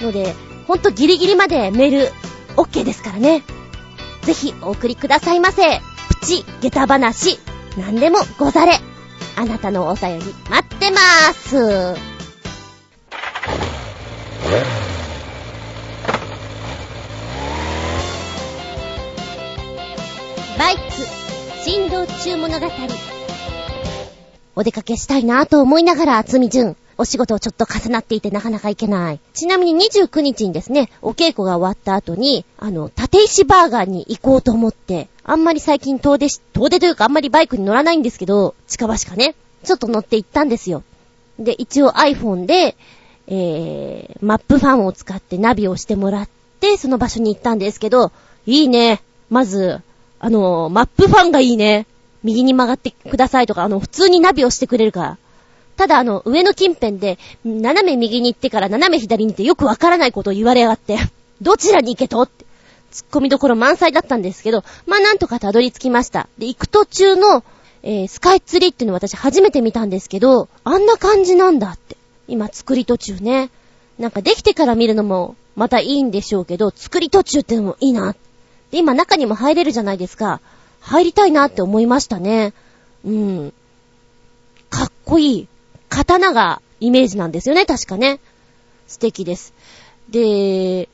[0.00, 0.34] ので、
[0.66, 2.12] ほんとギリギリまでメール、
[2.56, 3.42] OK ですからね。
[4.22, 5.62] ぜひお送りくださいませ。
[6.20, 7.38] プチ、下駄話、
[7.76, 8.80] なんでもござれ。
[9.36, 12.12] あなたのお便り待ってまーす。
[20.58, 20.80] バイク、
[21.64, 22.66] 振動中物語。
[24.54, 26.76] お出かけしたいなぁと思いながら、厚み順。
[26.98, 29.20] お仕事をちょっと重なっていてなかなか行けない。
[29.32, 40.82] ちなみに29日にですね、お稽古が終わった後に、あの、立石バーガーに行こうと思って、あんまり最近遠出し、遠出というかあんまりバイクに乗らないんですけど、近場しかね、ちょっと乗って行ったんですよ。
[41.38, 42.76] で、一応 iPhone で、
[43.28, 46.28] えー、マップファンを使ってナビをしてもらっ
[46.60, 48.10] て、その場所に行ったんですけど、
[48.46, 49.00] いいね。
[49.30, 49.80] まず、
[50.18, 51.86] あの、マップファンがいいね。
[52.22, 55.18] 右に曲がってくださいとか、あの、普通にナビをしてくれるから。
[55.76, 60.98] ただあの、上の近辺で、斜め右に行ってから斜め左に行ってよくわからないことを言われやがって、
[61.40, 62.44] どちらに行けとって、
[62.92, 66.28] 突っ込みどころ満載だったんですけど、まあなんとかたどり着きました。
[66.38, 67.42] で、行く途中の、
[67.82, 71.96] えー、スカイツリーっていうのを私初めて見たんですけど、あんな感じなんだって。
[72.28, 73.50] 今作り途中ね。
[73.98, 78.14] なんかできてから見るのもまたいいんでしょうけど、作り途中ってのもいいな。
[78.70, 80.40] で、今中にも入れるじゃないですか。
[80.80, 82.52] 入りたいなって思いましたね。
[83.04, 83.52] うん。
[84.70, 85.48] かっこいい。
[85.88, 88.18] 刀がイメージなんですよね、確かね。
[88.86, 89.52] 素敵です。
[90.08, 90.88] で、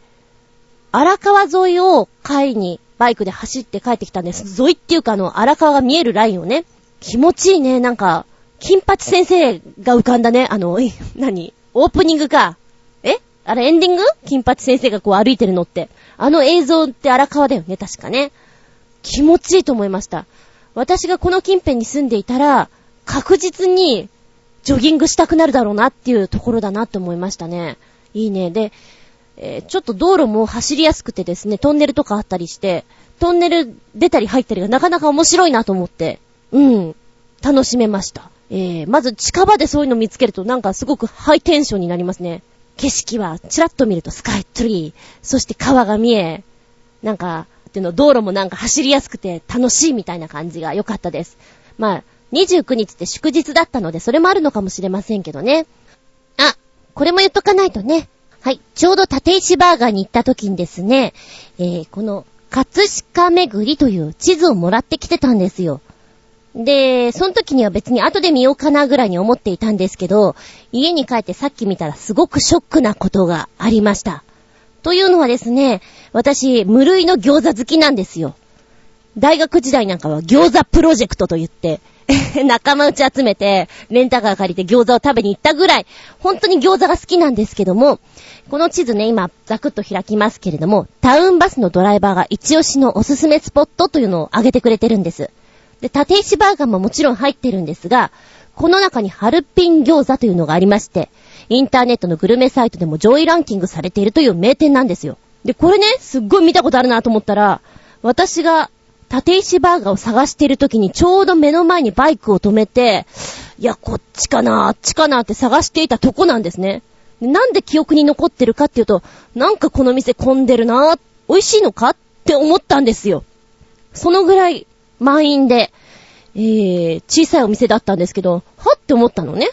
[0.93, 4.61] 荒川沿いを帰りにバイクで走って帰ってきたんです。
[4.61, 6.65] 沿いっていうかあの、荒川が見えるラインをね。
[7.01, 8.27] 気持ちいいね、なんか、
[8.59, 10.49] 金八先生が浮かんだね。
[10.51, 10.79] あの、
[11.15, 11.55] 何？
[11.75, 12.57] オープニングか。
[13.05, 13.19] え？
[13.45, 14.03] あれエンディング？
[14.27, 15.89] 金八先生がこう歩いてるのって。
[16.17, 18.33] あの映像って荒川だよね、確かね。
[19.03, 20.27] 気持ちいいと思いました。
[20.75, 22.69] 私がこの近辺に住んでいたら、
[23.05, 24.09] 確実に
[24.65, 27.79] ジョギングしたくなるだろうなっていうところだなって思いましたね。
[28.13, 28.51] いいね。
[28.51, 28.73] で、
[29.41, 32.85] えー、ちょっと道路も走りやすくてですね、トンネルとかあったりして、
[33.21, 36.19] トンネル出たり入ったりがなかなか面白いなと思って、
[36.53, 36.95] うん、
[37.43, 38.31] 楽しめました。
[38.51, 42.43] えー、まず近場でそういうの見つけるとなんかすごくハイテンションになりますね。
[42.77, 46.43] 景色はチラッと見るとスカイツリー、そして川が見え、
[47.03, 51.37] なんか、っていうの、道路もなんか走りやすくて楽しいみたいな感じが良かったです。
[51.77, 55.67] まあ、29日って祝日だったので、それもあるのかもしれませんけどね。
[56.39, 56.57] あ、
[56.95, 58.09] これも言っとかないとね。
[58.49, 61.13] はい、ちょうど立石バーガーに行った時にですね、
[61.59, 65.83] えー、この、葛飾巡りという地図をもらってきてたんですよ。
[66.55, 70.35] で、その時には別に後で見ようかなぐらいに思っていたんですけど、
[70.73, 74.25] 家に帰ってさっき見たらすごくショックなことがありました。
[74.83, 75.83] というのはですね、
[76.15, 78.35] 私、無類の餃子好きなんですよ。
[79.19, 81.81] 大学時代なんかは餃子プロジェクトと言って、
[82.45, 85.87] 仲間内集めて、レンタカー借りて餃子を食べに行ったぐらい、
[86.21, 87.99] 本当に餃子が好きなんですけども、
[88.49, 95.31] この地図ね、今、ザクッと開きますけれども、タウンバスのドライバーが一押しのおすすめスポットというのを挙げてくれてるんです。
[95.81, 98.11] で、立石バーガーももちろん入ってるんですが、
[98.55, 101.11] この中にハルピン餃子というのがありまして、
[101.49, 105.19] インターネットのグルメサイトでも上位ランキングされているという名店なんですよ。
[105.45, 107.61] で、これね、すっごい見たことあるなと思ったら、
[108.03, 108.71] 私が
[109.11, 113.07] 立石バーガーを探してる時にちょうど目の前にバイクを止めて、
[113.59, 116.83] いや、こっちかな、あっちかなって探していたとこなんですね。
[117.21, 119.03] なんで記憶に残ってるかっていうと、
[119.35, 120.97] なんかこの店混んでるな、
[121.29, 123.25] 美味しいのかって思ったんですよ。
[123.95, 124.67] そのぐらい
[125.01, 125.73] 満員で、
[126.37, 129.49] えー、小さいお店だったんですけど、はって思ったのね。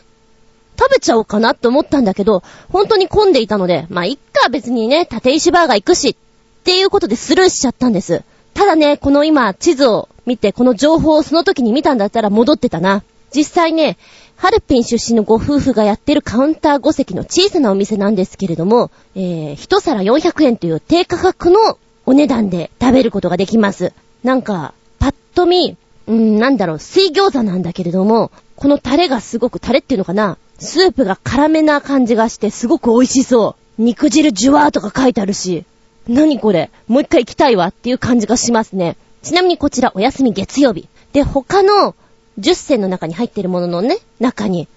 [0.77, 8.23] 食べちゃおうかなって思ったんだけど、本当に混んでいたので、まあ、いっか別にね、立石バーガー行くし、っていうことでスルーしちゃったんです。
[8.55, 13.03] ただね、この今、地図を見て、この情報をその時に見たんだったら戻ってたな。
[13.35, 13.97] 実際ね、
[14.37, 23.91] ハルピン出身のご夫婦がやってるカウンター5席の小さなお店なんですけれども、えー、一皿400円という低価格のお値段で食べることができます。
[24.23, 25.75] なんか、パッと見、
[26.07, 33.81] うーん、なんだろう、水餃子なんだけれども、このタレがすごく、タレっていうのかなスープが辛めな感じがしてすごく美味しそう。
[33.81, 35.65] 肉汁ジュワーとか書いてあるし、
[36.07, 36.69] 何これ？
[36.87, 38.97] もう一回行きたいわっていう感じがしますね。
[39.23, 40.87] ちなみにこちらお休み月曜日。
[41.13, 41.95] で、他の
[42.39, 44.67] 10選の中に入ってるもののね、中に、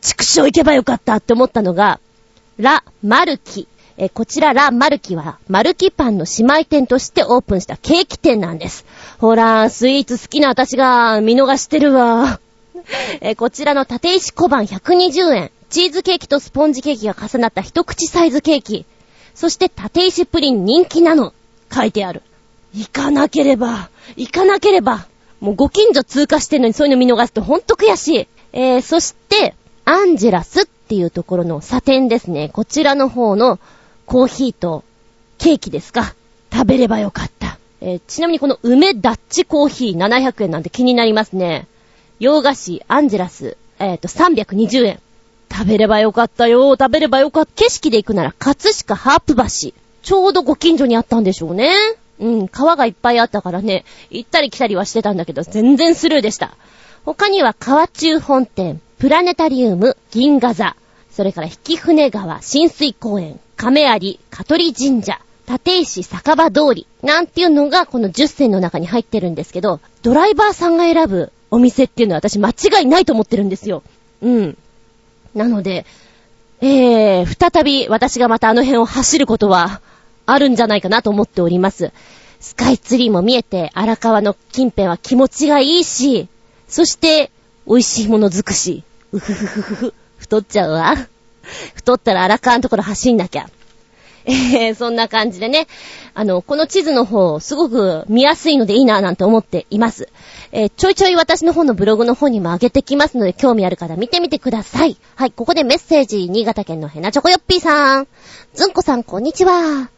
[0.00, 1.98] 畜生行けばよかったって思ったのが、
[2.58, 3.66] ラ・マルキ。
[3.96, 8.86] えこちらラ・マルキは、マルキパンの姉妹店としてオープンしたケーキ店なんです。
[9.18, 12.40] ほら、スイーツ好きな私が見逃してるわ。
[13.20, 15.50] えこちらの縦石小判120円。
[15.68, 18.86] チーズケーキとスポンジケーキが重なった一口サイズケーキ。
[19.40, 21.32] そして縦石プリン人気なの。
[21.72, 22.20] 書いてある。
[22.74, 25.06] 行かなければ、行かなければ。
[25.40, 28.28] もうご近所通過してんのにそういうの見逃すとほんと悔しい。
[28.52, 29.54] えー、そして、
[29.86, 32.50] アンジェラスっていうところのサテンですね。
[32.50, 33.58] こちらの方の
[34.04, 34.84] コーヒーと
[35.38, 36.14] ケーキですか。
[36.52, 37.56] 食べればよかった。
[37.80, 41.66] えー、ちなみにこの梅ダッチコーヒー700円なんて気になりますね。
[42.18, 45.00] 洋菓子アンジェラス、えっ、ー、と320円。
[45.50, 46.76] 食べればよかったよ。
[46.78, 47.52] 食べればよかった。
[47.54, 49.72] 景色で行くなら、葛飾ハープ橋。
[50.02, 51.74] ちょうどご近所にあったんでしょうね。
[52.20, 56.54] うん、川がいっぱいあったからね、行ったり来たりはしてたんだけど、全然スルーでした。
[57.04, 60.76] 他には川中本店、プラネタリウム、銀河座、
[61.10, 73.82] それから引船川、浸水公園、亀有、香取神社、立石酒場通り、なんていうのがこの10選の中に入ってるんですけど、ドライバーさんが選ぶお店っていうのは私間違いないと思ってるんですよ。
[74.22, 74.58] うん。
[75.34, 75.86] なので、
[76.60, 79.80] えー、再び私がまたあの辺を走ることは
[80.26, 81.92] あるんじゃないかなと思っております。
[82.40, 86.28] スカイツリーも見えて、荒川の近辺は気持ちがいいし、
[86.68, 87.30] そして、
[87.66, 88.82] 美味しいものづくし。
[89.12, 89.94] うふふふふふ。
[90.16, 90.94] 太っちゃうわ。
[91.74, 93.50] 太ったら荒川のところ走んなきゃ。
[94.26, 95.66] えー、そんな感じでね、
[96.14, 100.08] あの、この地図の方、すごく見やすいのでいいなぁなんて思っています。
[100.52, 104.96] えー、ちょいちょい私の方のブログの方にも上げてきますので、興味ある方見てみてください。
[105.16, 108.08] はい、ここでメッセージ、新潟県のヘナチョコヨッピーさん。
[108.54, 109.90] ずんこさん、こんにちは。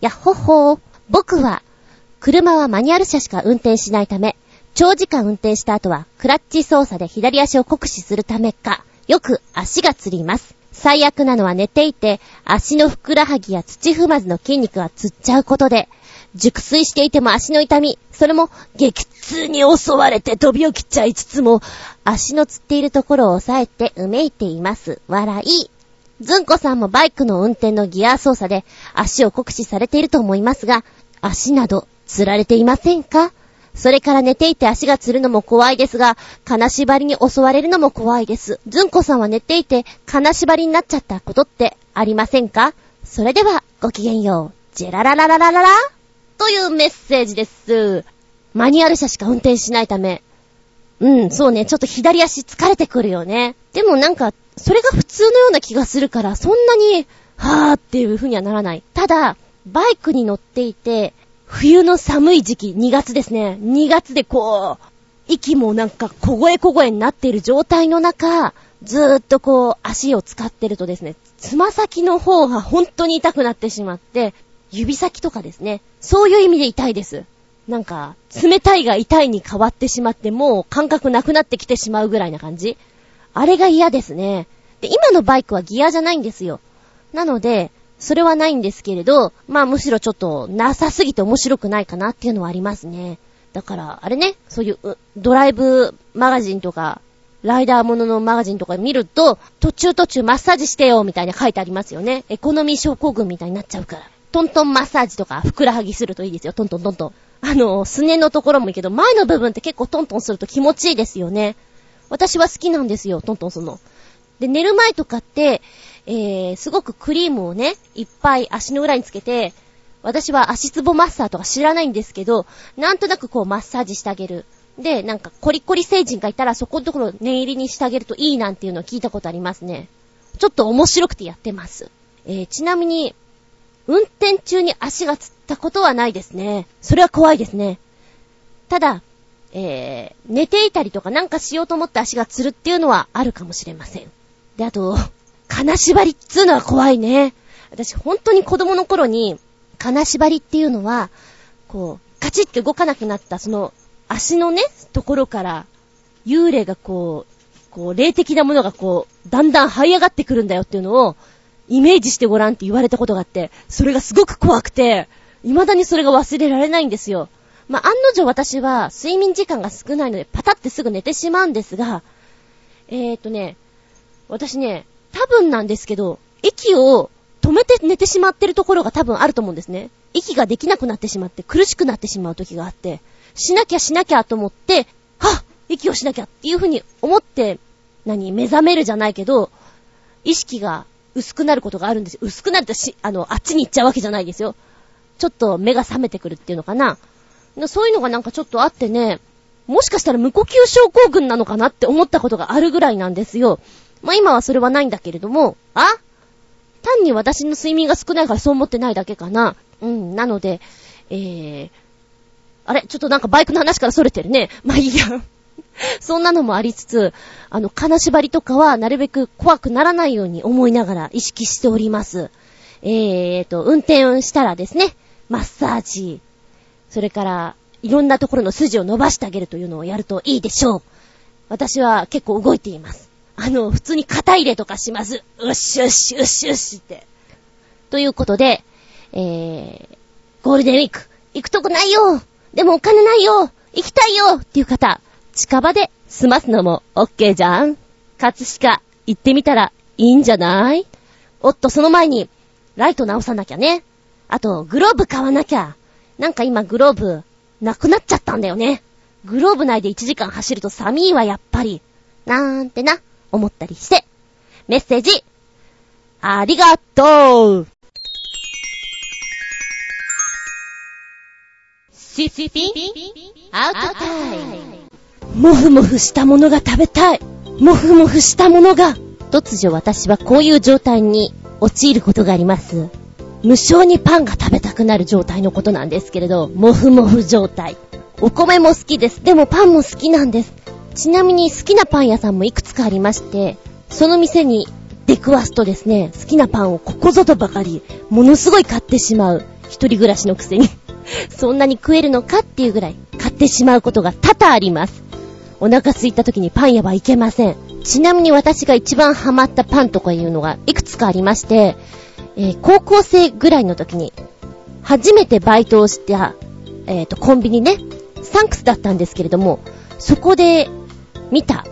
[0.00, 0.78] やっほっほー。
[1.08, 1.62] 僕は、
[2.20, 4.36] 車はマニュアル車しか運転しないため、
[4.74, 10.61] 長時間運転した後は、クラッチ操作で左足を酷使するためか、よく足がつります。
[10.82, 15.88] 最悪なのは寝ていて、足のふくらはぎや土踏まずの筋肉がつっちゃうことで、
[16.34, 21.60] 熟睡していても足の痛み、それも激痛に襲われて飛び起きちゃいつつも、
[22.02, 25.00] 足のつっているところを押さえてうめいています。
[25.06, 25.70] 笑い。
[26.20, 30.82] ずんこさんもバイクの運転のギア操作で足を酷使されていると思いますが、
[31.20, 33.30] 足などつられていませんか？
[33.74, 38.60] それから寝ていて足がつるのも怖いですが、金縛りに襲われるのも怖いです。
[38.68, 42.74] ずんこさんは寝ていて金縛りになっちゃったことってありませんか？
[43.04, 44.76] それでは、ごきげんよう。
[44.76, 45.68] ジェラララララララ
[46.38, 48.04] というメッセージです。
[48.54, 50.22] マニュアル車しか運転しないため。
[51.00, 53.56] うん、そうね、ちょっと左足疲れてくるよね。
[53.72, 57.06] でもなんか、それが普通のような気がするから、そんなに、
[57.36, 58.82] はーっていう風にはならない。
[58.94, 61.12] ただ、バイクに乗っていて、
[61.52, 63.58] 冬の寒い時期、2月ですね。
[63.60, 64.84] 2月でこう、
[65.28, 74.32] 息もなんか小声小声になっている状態の中、ずーっとこう、足を使ってるとですね、つま先の方が本当に痛くなってしまって、
[74.72, 77.24] 指先とかですね、そういう意味で痛いです。
[77.68, 82.78] なんか、冷たいが痛いに変わってしまって、もう感覚なくなってきてしまうぐらいな感じ。
[83.34, 84.48] あれが嫌ですね。
[84.80, 86.60] で、今のバイクはギアじゃないんですよ。
[87.12, 87.70] なので、
[88.02, 93.18] それはないんですけれど、まあむしろちょっとなさすぎて面白くないかなっていうのはありますね。
[93.52, 97.00] だから、あれね、そういうドライブマガジンとか、
[97.44, 102.24] ライダーもののマガジンとか見ると、途中途中マッサージしてよみたいな書いてありますよね。
[102.28, 104.02] エコノミー症候群みたいになっちゃうから。
[104.32, 106.52] トントンマッサージとか、ふくらはぎするといいですよ。
[106.52, 107.12] トントントントン。
[107.42, 111.54] あの、すねのところもいいけど、前の部分って結構トントンすると気持ちいいですよね。
[112.08, 113.78] 私は好きなんですよ、トントンするの。
[114.40, 115.62] で、寝る前とかって、
[116.06, 119.52] えー、すごくクリームをね、いっぱい足の裏につけて、
[120.02, 124.44] 私は足つぼマッサーとか知らないんですけど、なんとなくこうマッサージしてあげる。
[124.78, 129.88] で、なんかコリコリ星人がいたらそこのところ念入りにしてあげるといいなんていうのを聞いたことありますね。
[130.38, 131.90] ちょっと面白くてやってます。
[132.26, 133.14] えー、ちなみに、
[133.86, 136.66] 運転中に足がつったことはないですね。
[136.80, 137.78] それは怖いですね。
[138.68, 139.02] ただ、
[139.52, 144.10] えー、寝ていたりとかなんかしようと思って足がつるっていうのはあるかもしれません。
[144.56, 144.96] で、あと、
[145.54, 147.34] 金縛りっつうのは怖いね。
[147.70, 149.38] 私本当に子供の頃に、
[149.78, 151.10] 金縛りっていうのは、
[151.68, 153.74] こう、カチッて動かなくなったその
[154.08, 154.62] 足のね、
[154.94, 155.66] ところから、
[156.26, 161.16] 幽霊がこう、こう、霊的なものがこう、だんだん這い上がってくるんだよっていうのを、
[161.68, 165.06] イメージしてごらんって言われたことがあって、それがすごく怖くて、
[165.42, 167.28] 未だにそれが忘れられないんですよ。
[167.68, 172.02] まあ、案の定私は睡眠時間が少ないのでパタってすぐ寝てしまうんですが、
[172.88, 173.56] えーとね、
[174.28, 177.10] 私ね、多分なんですけど、息を
[177.40, 179.90] 止めて寝てしまってるところが多分あると思うんですね。
[180.14, 183.00] 息ができなくなってしまって苦しくなってしまう時があって、
[183.34, 184.86] しなきゃしなきゃと思って、
[185.18, 187.58] はっ息をしなきゃっていう風に思って、
[188.04, 189.50] 何、目覚めるじゃないけど、
[190.24, 190.84] 意識が
[191.14, 192.20] 薄くなることがあるんですよ。
[192.22, 194.54] 薄くなるとし、あの、あっちに行っちゃうわけじゃないですよ。
[195.18, 196.98] ちょっと目が覚めてくるっていうのかな。
[197.66, 199.20] そういうのがなんかちょっとあってね、
[199.66, 203.60] もしかしたら無呼吸症候群なのかなって思ったことがあるぐらいなんですよ。
[204.02, 205.86] まあ、今はそれはないんだけれども、あ？
[206.82, 209.54] 単に私の睡眠が少ないからそう思ってないだけかな。
[209.80, 210.60] うん、なので、
[211.10, 211.70] えー、
[212.66, 212.82] あれ？
[212.82, 214.50] ちょっとなんかバイクの話から逸れてるね。
[214.64, 215.22] まあいいや。
[216.00, 217.12] そんなのもありつつ、
[217.48, 222.30] あの、金縛りとかはなるべく怖くならないように思いながら意識しております。
[222.82, 224.94] えーと、運転したらですね、
[225.28, 226.20] マッサージ、
[226.90, 230.82] それから、いろんなところの筋を伸ばしてあげるというのをやるといいでしょう。
[231.48, 233.11] 私は結構動いています。
[233.36, 235.22] あの、普通に肩入れとかします。
[235.38, 237.06] うっしゅっしゅっしゅっしって。
[237.90, 238.62] ということで、
[239.12, 239.96] えー、
[240.42, 242.20] ゴールデンウィーク、行くとこないよ
[242.54, 245.00] でもお金ないよ行きたいよっていう方、
[245.34, 247.76] 近場で済ますのも OK じゃん。
[248.18, 250.86] 葛飾、行ってみたらいいんじゃない？
[251.40, 252.28] おっと、その前に、
[252.76, 253.82] ライト直さなきゃね。
[254.28, 255.74] あと、グローブ買わなきゃ。
[256.18, 257.24] なんか今グローブ、
[257.60, 258.82] なくなっちゃったんだよね。
[259.24, 261.80] グローブ内で1時間走ると寒いわ、やっぱり。
[262.26, 262.98] なーんてな、
[263.32, 264.04] 思ったりして。
[264.68, 265.24] メッセージ、
[266.20, 267.66] ありがとう
[271.92, 272.72] シシピン
[273.50, 277.20] アウトタイムもふもふしたものが食べたい
[277.58, 278.94] もふもふしたものが
[279.30, 282.88] 突如私はこういう状態に陥ることがあります。
[283.42, 287.76] 無性にパンが食べたくなる状態のことなんですけれど、もふもふ状態。
[288.20, 289.24] お米も好きです。
[289.24, 290.52] でもパンも好きなんです。
[290.94, 293.56] ちなみに好きなパン屋さんもいくつかありまして、
[293.88, 294.66] その店に
[295.06, 299.44] 出くわすとですね、好きなパンをここぞとばかり、ものすごい買ってしまう。
[299.68, 300.68] 一人暮らしのくせに
[301.34, 305.02] そんなに食えるのかっていうぐらい買ってしまうことが多々あります。
[305.60, 307.56] お腹空いた時にパン屋はいけません。
[307.84, 311.76] ちなみに私が一番ハマったパンとかいうのがいくつかありまして、
[312.36, 314.12] えー、高校生ぐらいの時に、
[314.82, 316.34] 初めてバイトをした、
[316.86, 317.78] えっ、ー、と、コンビニね、
[318.22, 319.60] サンクスだったんですけれども、
[319.98, 320.68] そこで
[321.32, 321.64] 見た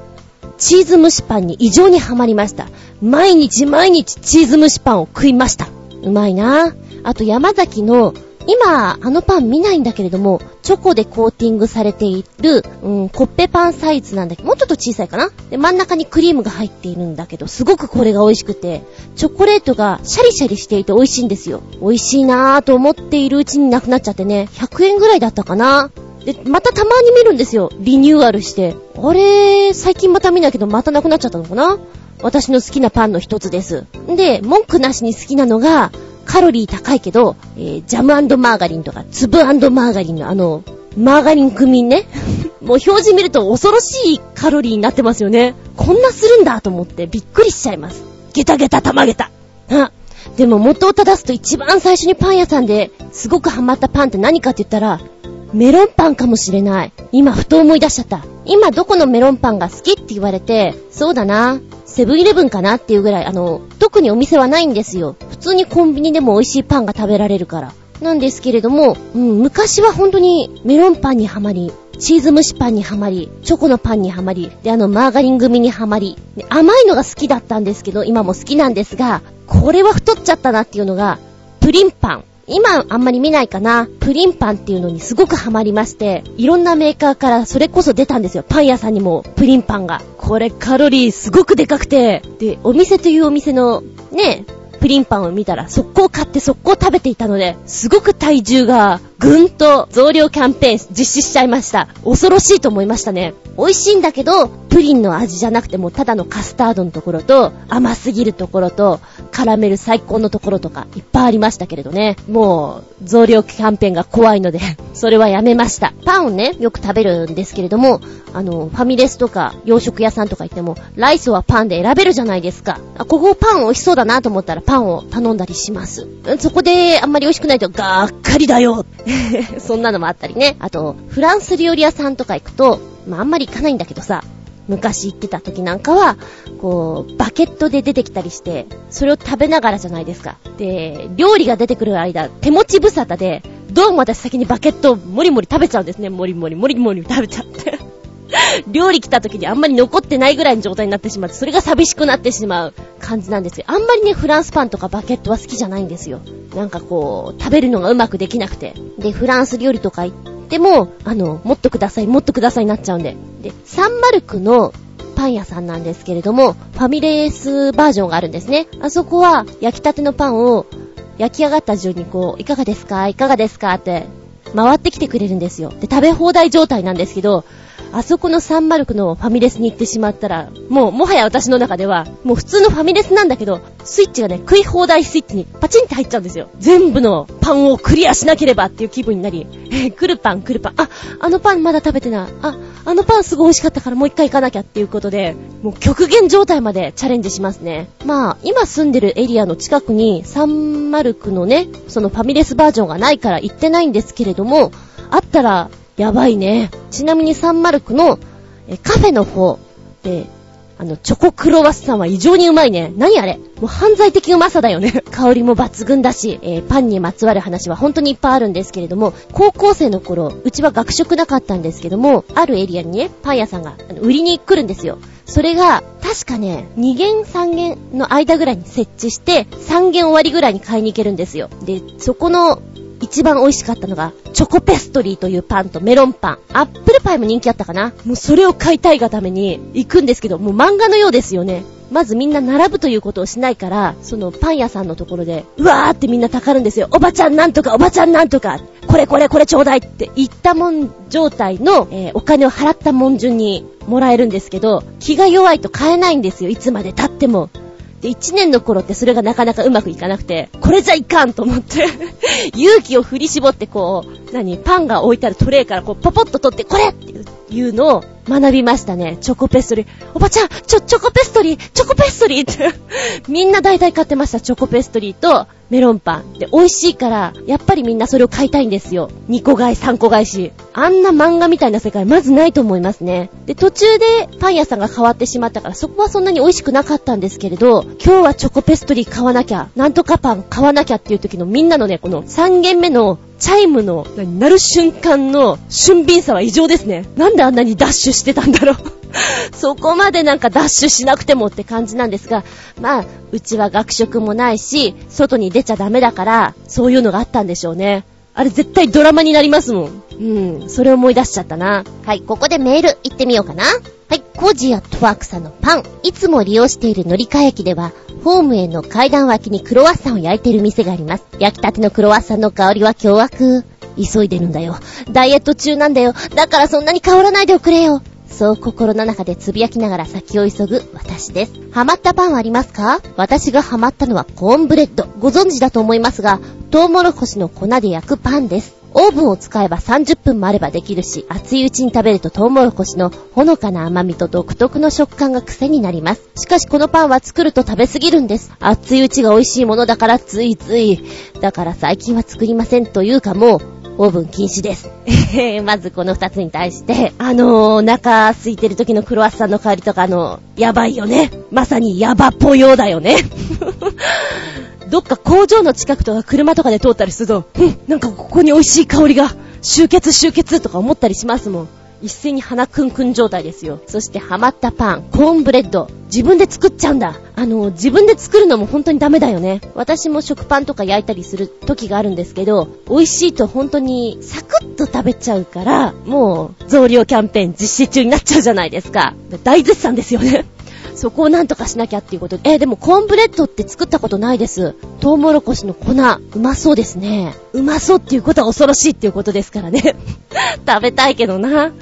[0.58, 2.66] チーズ蒸しパンに異常にハマりました。
[3.00, 5.68] 毎日毎日チーズ蒸しパンを食いました。
[6.02, 8.12] うまいなあと山崎の
[8.46, 15.30] 今、あのパン見ないんだけれども、チョコでコーティングされている、うん、コッペパンサイズなんだけど、もうちょっと小さいかな？
[15.50, 18.82] で、真ん中にクリームが入っているんだけど、すごくこれが美味しくて、
[19.14, 21.62] チョコレートがシャリシャリしていて美味しいんですよ。
[21.80, 25.90] 美味しいなぁと思っているうちになくなっちゃってね、100円ぐらいだったかな
[26.24, 27.70] で、またたまに見るんですよ。
[27.78, 28.76] リニューアルして。
[28.96, 31.78] あれ、最近また見ないけど、またなくなっちゃったのかな？
[32.22, 33.86] 私の好きなパンの一つです。
[34.06, 35.90] で、文句なしに好きなのが、
[36.26, 39.38] カロリー高いけど、えー、ジャムマーガリンとか、粒
[39.70, 40.62] マーガリンのあの、
[40.96, 42.06] マーガリン組ね。
[42.60, 45.54] もう表示見ると恐ろしいカロリーになってますよね。
[45.76, 48.04] こんなするんだと思ってびっくりしちゃいます。
[48.34, 49.30] ゲタゲタ玉ゲタ。
[49.70, 49.90] あ、
[50.36, 55.00] でも元を正すと一番最初にパン屋さんですごくハマったパンって何かって言ったら、
[55.52, 56.92] メロンパンかもしれない。
[57.12, 58.24] 今ふと思い出しちゃった。
[58.44, 61.60] 今どこのメロンパンが好きって言われて、そうだな。
[61.86, 65.16] セブンイレブンかなっていうぐらい、あの、特にお店はないんですよ。
[65.30, 67.72] 普通にコンビニでも美味しいパンが食べられるから。
[68.00, 76.16] なんですけれども、うん、昔は本当にメロンパンにはまり、チーズ蒸しパンにはまり、チョコのパンにはまり、で、あの、マーガリン組にはまり、
[76.48, 81.18] 甘いのが好きだったんですけど、今も好きなんですが、これは太っちゃったなっていうのが、
[81.60, 82.24] プリンパン。
[82.50, 83.88] 今あんまり見ないかな。
[84.00, 88.44] プリンパンっていうのにすごくハマりまして、いろんなメーカーからそれこそ出たんですよ。
[88.46, 90.02] パン屋さんにもプリンパンが。
[90.18, 93.82] これカロリーすごくでかくて、で、お店というお店の、
[94.12, 94.44] ね、
[94.80, 101.88] プリンパンを見たら速攻買って速攻食べていたので、すごく体重がぐんと増量キャンペーン実施しちゃいました。
[102.04, 103.34] 恐ろしいと思いましたね。
[103.58, 109.00] 美味しいんだけど、プリンの味じゃなくてもただのカスタードのところと、甘すぎるところと、
[109.30, 112.16] カラメル最高のところとか、いっぱいありましたけれどね。
[112.30, 114.60] もう、増量キャンペーンが怖いので
[114.94, 115.92] それはやめました。
[116.06, 118.00] パンをね、よく食べるんですけれども、
[118.32, 122.78] あの、ファミレスとか、洋食屋さんとか行っても、ライスはパンで選べるじゃないですか。
[122.96, 126.06] あ、ここパン美味しそうだなと思ったらパンを頼んだりします。
[126.38, 128.86] そこであんまり美味しくないと、がっかりだよ
[129.58, 130.54] そんなのもあったりね。
[130.60, 134.22] あと、フランス料理屋さんとか行くと、まあ、あんまり行かないんだけどさ、
[134.68, 136.16] 昔行ってた時なんかは、
[136.60, 140.36] こう、バケットで出てきたりして、それを食べながらじゃないですか。
[140.56, 143.42] で、料理が出てくる間、手持ち無沙汰で、
[143.72, 146.10] どうも私先にバケットをもりもり食べちゃうんですね。
[146.10, 147.76] もりもりもりもり食べちゃって。
[148.68, 153.64] 料理来た時にあんまり残ってないぐらいの状態になってしまって、それが寂しくなってしまう感じなんですよ。
[153.66, 156.20] あんまりね、フランスパンとかバケットは好きじゃないんですよ。
[156.54, 158.74] なんかこう、食べるのがうまくできなくて。
[158.98, 163.16] で、フランス料理とか行っでも、あの、もっとください、もっとくださいになっちゃうんで。
[163.40, 164.74] で、サンマルクの
[165.14, 168.66] パン屋さんなんですけれども、ファミレースバージョンがあるんですね。
[168.80, 170.66] あそこは焼きたてのパンを
[171.18, 174.06] 焼き上がった順にこう、いかがですかいかがですかって
[174.56, 175.68] 回ってきてくれるんですよ。
[175.68, 177.44] で、食べ放題状態なんですけど、
[177.92, 186.48] あそこのサンマルクのファミレスに行ってしまったら、もう、もはや私の中では、もう普通のファミレスなんだけど、スイッチがね、食い放題スイッチにパチンって入っちゃうんですよ。
[186.58, 190.88] 全部のパンをクリアしなければっていう気分になり、えー、来るパン来るパン、あ、
[191.18, 192.32] あのパンまだ食べてない。
[192.42, 197.88] あ、あのパンすごい美味しかったからもう一回行かなきゃっていうことで、もう極限状態までチャレンジしますね。
[198.04, 204.70] まあ、今住んでるエリアの近くにサンマルクのね、そのファミレスバージョンがないから行ってないんですけれども、
[205.10, 205.70] あったら
[206.00, 206.70] やばいね。
[206.90, 208.18] ちなみにサンマルクの
[208.68, 209.58] えカフェの方
[210.02, 210.24] で、
[210.78, 212.90] あの、チョコクロワッサンは異常にうまいね。
[212.96, 213.36] 何あれ？
[213.36, 215.02] もう犯罪的うまさだよね。
[215.12, 224.96] 香りも抜群だし、えー、パンにまつわる話は本当にいっぱいあるんですけれども、高校生の頃、うちは学食なかったんですけども、あるエリアにね、パン屋さんが売りに来るんですよ。
[225.26, 231.50] それが、確かね、2弦3弦の間ぐらいに設置して、3弦終わりぐらいに買いに行けるんですよ。
[231.66, 232.62] で、そこの
[233.00, 236.38] 一番美味しかったのが、チョコペストリーというパンとメロンパン。
[236.52, 237.92] アップルパイも人気あったかな？
[238.04, 241.64] もうそれを買いたいがために行くんですけど、もう漫画のようですよね。
[241.90, 246.88] まずみんな並ぶということをしないから、そのパン屋さんのところで、うわーってみんなたかるんですよ。
[246.92, 256.50] おばちゃんなんとか、おばちゃんなんとか、これこれこれちょうだいって言ったもん状態の、えー、お金を払ったもん順にもらえるんですけど、気が弱いと買えないんですよ。
[256.50, 257.50] いつまで経っても。
[258.00, 261.86] で、1年の頃ってそれがなかなかうまくいかなくて、これじゃいかんと思って
[262.56, 269.18] 勇気を振り絞ってこう、何、パンが置いてあるトレイからこう、ポポッと取って、これっていうのを学びましたね。
[269.20, 269.86] チョコペストリー。
[270.14, 272.72] おばちゃん、ちょ、チョコペストリー、チョコペストリーって
[273.28, 274.40] みんな大体買ってました。
[274.40, 276.38] チョコペストリーとメロンパン。
[276.38, 279.10] で、美味しいから、やっぱりみんなそれを買いたいんですよ。
[279.28, 280.52] 2個買い、3個買いし。
[280.72, 283.30] あんな漫画みたいな世界、まずないと思いますね。
[283.46, 297.06] で、途中でパン屋さんが変わってしまったから、そこはそんなに美味しくなかったんですけれど、今日はチョコペストリー買わなきゃ、なんとかパン買わなきゃっていう時のみんなのね、この3軒目のチャイムの、鳴る瞬間の俊敏さは異常ですね。
[297.16, 298.76] なんであんなにダッシュしてたんだろう
[299.56, 302.44] そこまでなんかダッシュしなくてもって感じなんですが、
[302.80, 308.04] まあ、うちは学食もないし、外に出ちゃダメだから、そういうのがあったんでしょうね。
[308.34, 310.02] あれ絶対ドラマになりますもん。
[310.18, 311.84] うん、それ思い出しちゃったな。
[312.04, 313.64] はい、ここでメール行ってみようかな。
[313.64, 315.82] はい、コージアトワークさんのパン。
[316.02, 317.92] いつも利用している乗り換え駅では、
[318.24, 321.24] ホームへの階段脇にクロワッサンを焼いている店があります。
[321.38, 323.64] 焼きたてのクロワッサンの香りは凶悪。
[323.96, 324.76] 急いでるんだよ。
[325.12, 326.12] ダイエット中なんだよ。
[326.34, 328.02] だからそんなに香らないでおくれよ。
[328.40, 331.52] そう心の中でつぶやきながら先を急ぐ私です。
[331.72, 333.02] ハマったパンはありますか？
[333.16, 335.04] 私がハマったのはコーンブレッド。
[335.18, 338.76] ご存知だと思いますが、トウモロコシの粉で焼くパンです。
[338.94, 346.22] オーブンを使えば30分もあればできるし、熱いうちに食べるとトウモロコシのほのかな甘みと独特の食感が癖になります。
[346.36, 348.52] しかしこのパンは作ると食べすぎるんです。
[348.58, 351.04] 熱いうちが美味しいものだからついつい。
[351.42, 354.90] だから最近は作りませんというかもう、オーブン禁止です。
[355.62, 361.30] まずこの二つに対して、あのー、中空いてる時のクロワッサンの香りとか、あのー、やばいよね。
[361.50, 363.16] まさにヤバっぽようだよね。
[364.88, 371.68] どっか工場の近くとか車とかで通ったりすると、うん、なんかここに美味しい香りが、集結集結とか思ったりしますもん。
[372.02, 373.80] 一斉に鼻くんくん状態ですよ。
[373.86, 375.88] そしてハマったパン、コーンブレッド。
[376.06, 377.20] 自分で作っちゃうんだ。
[377.36, 379.60] あの、自分で作るのも本当にダメだよね。
[379.74, 389.14] 私も食パンとか焼いたりする時があるんですけど、美味しいと本当にサクッと食べちゃうから、もう増量キャンペーン実施中になっちゃうじゃないですか。
[389.44, 390.44] 大絶賛ですよね。
[391.00, 392.50] そこをなんとかしなきゃっていうことで。
[392.50, 394.74] えー、でもコーンブレッドって作ったことないです。
[395.00, 397.34] トウモロコシの粉、うまそうですね。
[397.54, 399.96] うまそうっていうことは恐ろしいっていうことですからね。
[400.68, 401.72] 食べたいけどな。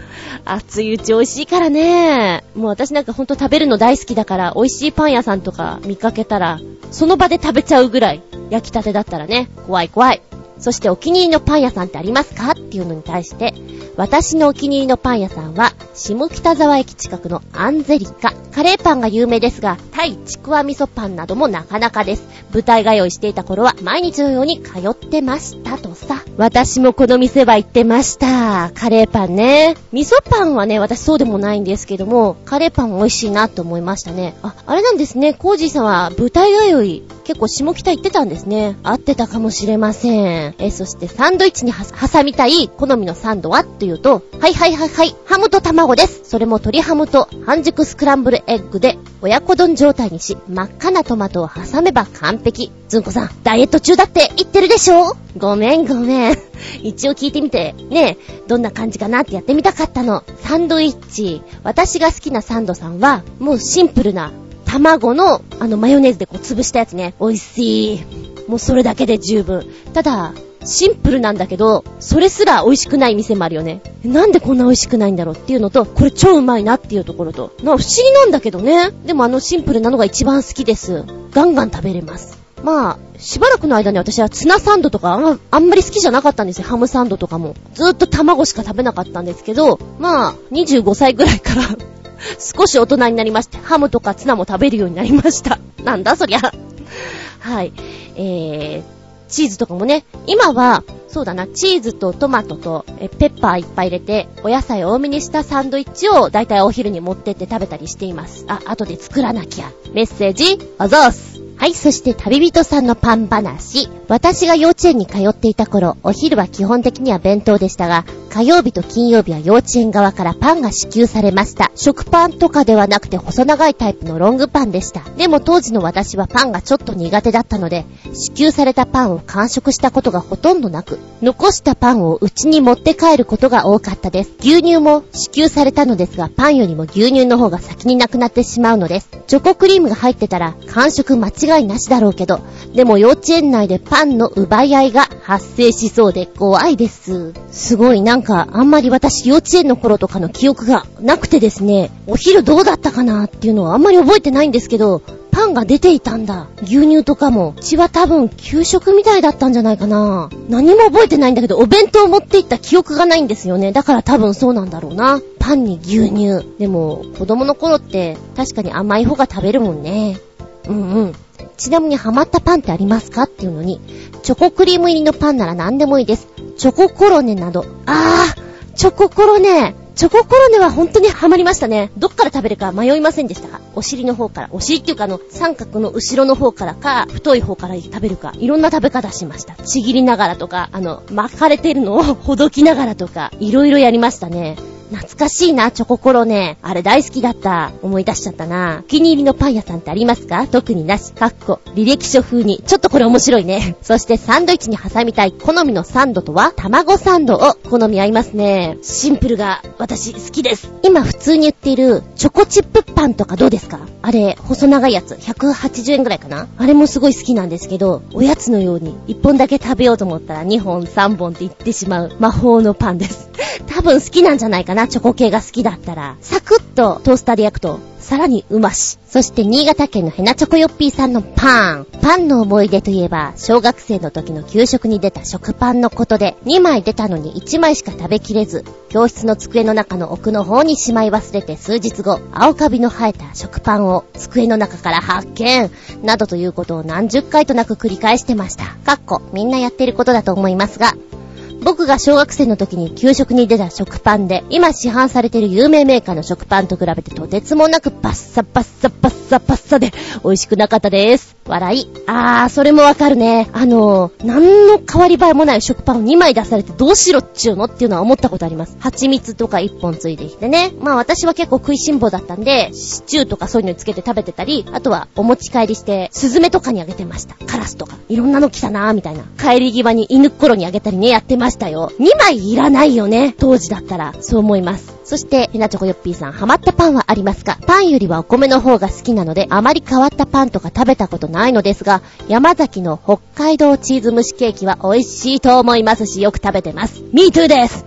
[0.45, 2.45] 熱いうち美味しいからね。
[2.55, 6.61] もう私なんかほんと食べるの大好きだから、美味しいパン屋さんとか見かけたら、
[6.93, 10.23] その場で食べちゃうぐらい、焼きたてだったらね、怖い怖い。
[10.61, 12.53] そしてお気に入りのパン屋さんってありますか？
[12.53, 13.53] っていうのに対して、
[13.99, 18.33] 私のお気に入りのパン屋さんは、下北沢駅近くのアンゼリカ。
[18.53, 22.23] カレーパンが有名ですが、タイちくわ味噌パンなどもなかなかです。
[22.53, 26.23] 舞台通いしていた頃は毎日のように通ってましたとさ。
[26.37, 28.71] 私もこの店は行ってました。
[28.73, 29.75] カレーパンね。
[29.93, 34.37] 味噌パンはね、私そうでもないんですけども、カレーパン美味しいなと思いましたね。
[34.43, 35.35] あ、あれなんですね。
[35.35, 38.77] コージーさんは舞台通い結構下北行ってたんですね。
[38.85, 40.55] 合ってたかもしれません。
[40.59, 43.65] え、そしてサンドイッチに挟みたい好みのサンドは？
[43.65, 46.23] という言うと、はいはいはいはい、ハムと卵です。
[46.25, 52.71] それも鶏ハムと半熟スクランブルエッグで親子丼状態にし、真っ赤なトマトを挟めば完璧。
[52.89, 55.17] ずんこさん、ダイエット中だって言ってるでしょ？
[55.37, 56.39] ごめんごめん。
[56.83, 60.23] 一応聞いてみて、ねえどんな感じかなってやってみたかったの。
[60.43, 61.43] サンドイッチ。
[61.65, 64.33] 私が好きなサンドさんは、もうシンプルな
[64.65, 67.15] 卵の、あの、マヨネーズでこう潰したやつね。
[67.21, 68.01] 美味しい。
[68.49, 69.67] もうそれだけで十分。
[69.93, 70.33] ただ、
[70.65, 73.81] シンプルなんだけど、それすら美味しくない店もあるよね。
[74.05, 77.53] なんでこんな美味しくないんだろうっていうのと、これ超うまいなっていうところと。
[77.63, 78.91] な、不思議なんだけどね。
[79.05, 81.05] でもあのシンプルなのが一番好きです。
[81.33, 82.39] ガンガン食べれます。
[82.63, 86.67] まあ、しばらくの間に私はツナサンドとかああんまり好きじゃなかったんですよ。
[86.67, 87.55] ハムサンドとかも。
[87.75, 91.63] ずっと卵しか食べなかったんですけど、まあ、25歳ぐらいから
[92.39, 95.59] 少し大人になりまして、ハムとかツナも食べるようになりました。
[95.85, 96.41] なんだそりゃ。
[97.41, 97.73] はい。
[98.17, 98.98] えー、
[99.29, 108.45] チーズとかもね、今は、そうだな、チーズとトマトとえペッパーいっぱい入れて、お野菜多めにしたサンドイッチをだいたいお昼に持ってって食べたりしています。
[108.49, 109.71] あ、後で作らなきゃ。
[109.93, 111.28] メッセージ、おぞーす。
[111.59, 113.89] はい、そして旅人さんのパン話。
[114.07, 121.73] 私が幼稚園に通っていた頃、お昼は基本的には弁当でしたが、火曜日と金曜日は幼稚園側からパンが支給されました。
[121.75, 125.01] 食パンとかではなくて細長いタイプのロングパンでした。
[125.17, 134.31] でも当時の私はパンがちょっと苦手だったので、支給されたパンを完食したことがほとんどなく、残したパンを家に持って帰ることが多かったです。
[134.39, 139.09] 牛乳も支給されたのですが、パンよりも牛乳の方が先になくなってしまうのです。
[139.27, 142.41] チョコクリームが入ってたら完食間違違いなしだろうけど、
[142.75, 147.33] でも幼稚園内でパンの奪い合いが発生しそうで怖いです。
[147.51, 156.49] すごいなんかあんまり私幼稚園の頃とかの記憶がなくてですね、お昼どうだったかなっていうのはあんまり覚えてないんですけど、パンが出ていたんだ。
[156.63, 157.55] 牛乳とかも。
[157.57, 160.31] うちは多分給食みたいだったんじゃないかな。
[160.49, 163.71] 何も覚えてないんだけど、お弁当を持って行った記憶がないんですよね。
[163.71, 165.21] だから多分そうなんだろうな。
[165.39, 166.45] パンに牛乳。
[166.59, 170.19] でも、子供の頃って確かに甘い方が食べるもんね。
[170.67, 171.15] うんうん。
[171.59, 173.81] ちなみにハマったパンってありますかっていうのに、
[174.23, 176.29] チョコクリーム入りのパンなら何でもいいです。
[176.57, 177.67] チョココロネなど。
[177.85, 179.75] あー、チョココロネ。
[179.97, 181.91] チョココロネは本当にハマりましたね。
[181.99, 183.61] どっから食べるか迷いませんでしたか？
[183.75, 184.49] お尻の方から。
[184.53, 188.33] お尻っていうかあの、三角の後ろの方からか、太い方から食べるか。
[188.37, 189.57] いろんな食べ方しました。
[189.57, 194.57] ちぎりながらとか、あの、巻かれてるのをほどきながらとか、いろいろやりましたね。
[194.91, 196.59] 懐かしいな、チョココロネ。
[196.63, 197.73] あれ大好きだった。
[197.83, 198.81] 思い出しちゃったな。
[198.81, 200.47] お気に入りのパン屋さんってありますか？
[200.47, 201.13] 特になし。
[201.13, 202.63] かっこ、履歴書風に。
[202.67, 203.77] ちょっとこれ面白いね。
[203.83, 208.79] そしてサンドイッチに挟みたい好みのサンドとは、卵サンドを好み合いますね。
[208.83, 210.73] シンプルが私好きです。
[210.83, 213.81] 今普通に売っているチョコチップパンとかどうですか？
[214.03, 215.15] あれ、細長いやつ。
[215.15, 223.28] 180円くらいかなあれもすごい好きなんですけど、おやつのように1本だけ食べようと思ったら2本3本って言ってしまう魔法のパンです。
[223.67, 226.17] 多分好きなんじゃないかな、チョコ系が好きだったら。
[226.21, 228.99] サクッとトースターで焼くと、さらにうまし。
[229.07, 231.87] そして新潟県のヘナチョコヨッピーさんのパン。
[232.01, 245.71] パンの思い出といえば、小学生の時の給食に出た食パンのことで、2枚出たのに1枚しか食べきれず、教室の机の中の奥の方にしまい忘れて数日後、青カビの生えた食パンを机の中から発見
[246.03, 248.65] などということを何十回となく繰り返してました。
[248.85, 250.95] かっこ、みんなやってることだと思いますが、
[251.63, 259.93] 僕が小学生の時に給食に出た食パンで、今市販されている有名メーカーの食パンと比べてとてつもなくパッサパッサパッサパッサで
[260.25, 261.38] 美味しくなかったです。
[261.49, 261.89] 笑い。
[262.07, 263.49] あー、それもわかるね。
[263.53, 268.77] あのー、何の変わり映えもない食パンを2枚出されてどうしろっちゅうのっていうのは思ったことあります。
[268.81, 270.73] 蜂蜜とか1本ついてきてね。
[270.81, 277.35] まあ私は結構食いしん坊だったんで、シチューとかそういうのにつけて食べてたり、あとはお持ち帰りして、スズメとかにあげてました。
[277.47, 277.97] カラスとか。
[278.09, 279.25] いろんなの来たなーみたいな。
[279.39, 281.93] 帰り際に犬っころにあげたりね、やってましたよ。
[281.99, 283.35] 2枚いらないよね。
[283.39, 284.15] 当時だったら。
[284.21, 284.97] そう思います。
[285.05, 287.59] そして、ヘナチョコヨッピーさん、ハマったパンはありますか？
[287.67, 297.03] パンよりはお米の方が好きなので、あまり変わったパンとか食べたことないのですが、山崎の北海道チーズ蒸しケーキは美味しいと思いますし、よく食べてます。
[297.13, 297.85] ミートゥーです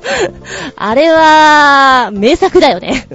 [0.76, 3.06] あれは、名作だよね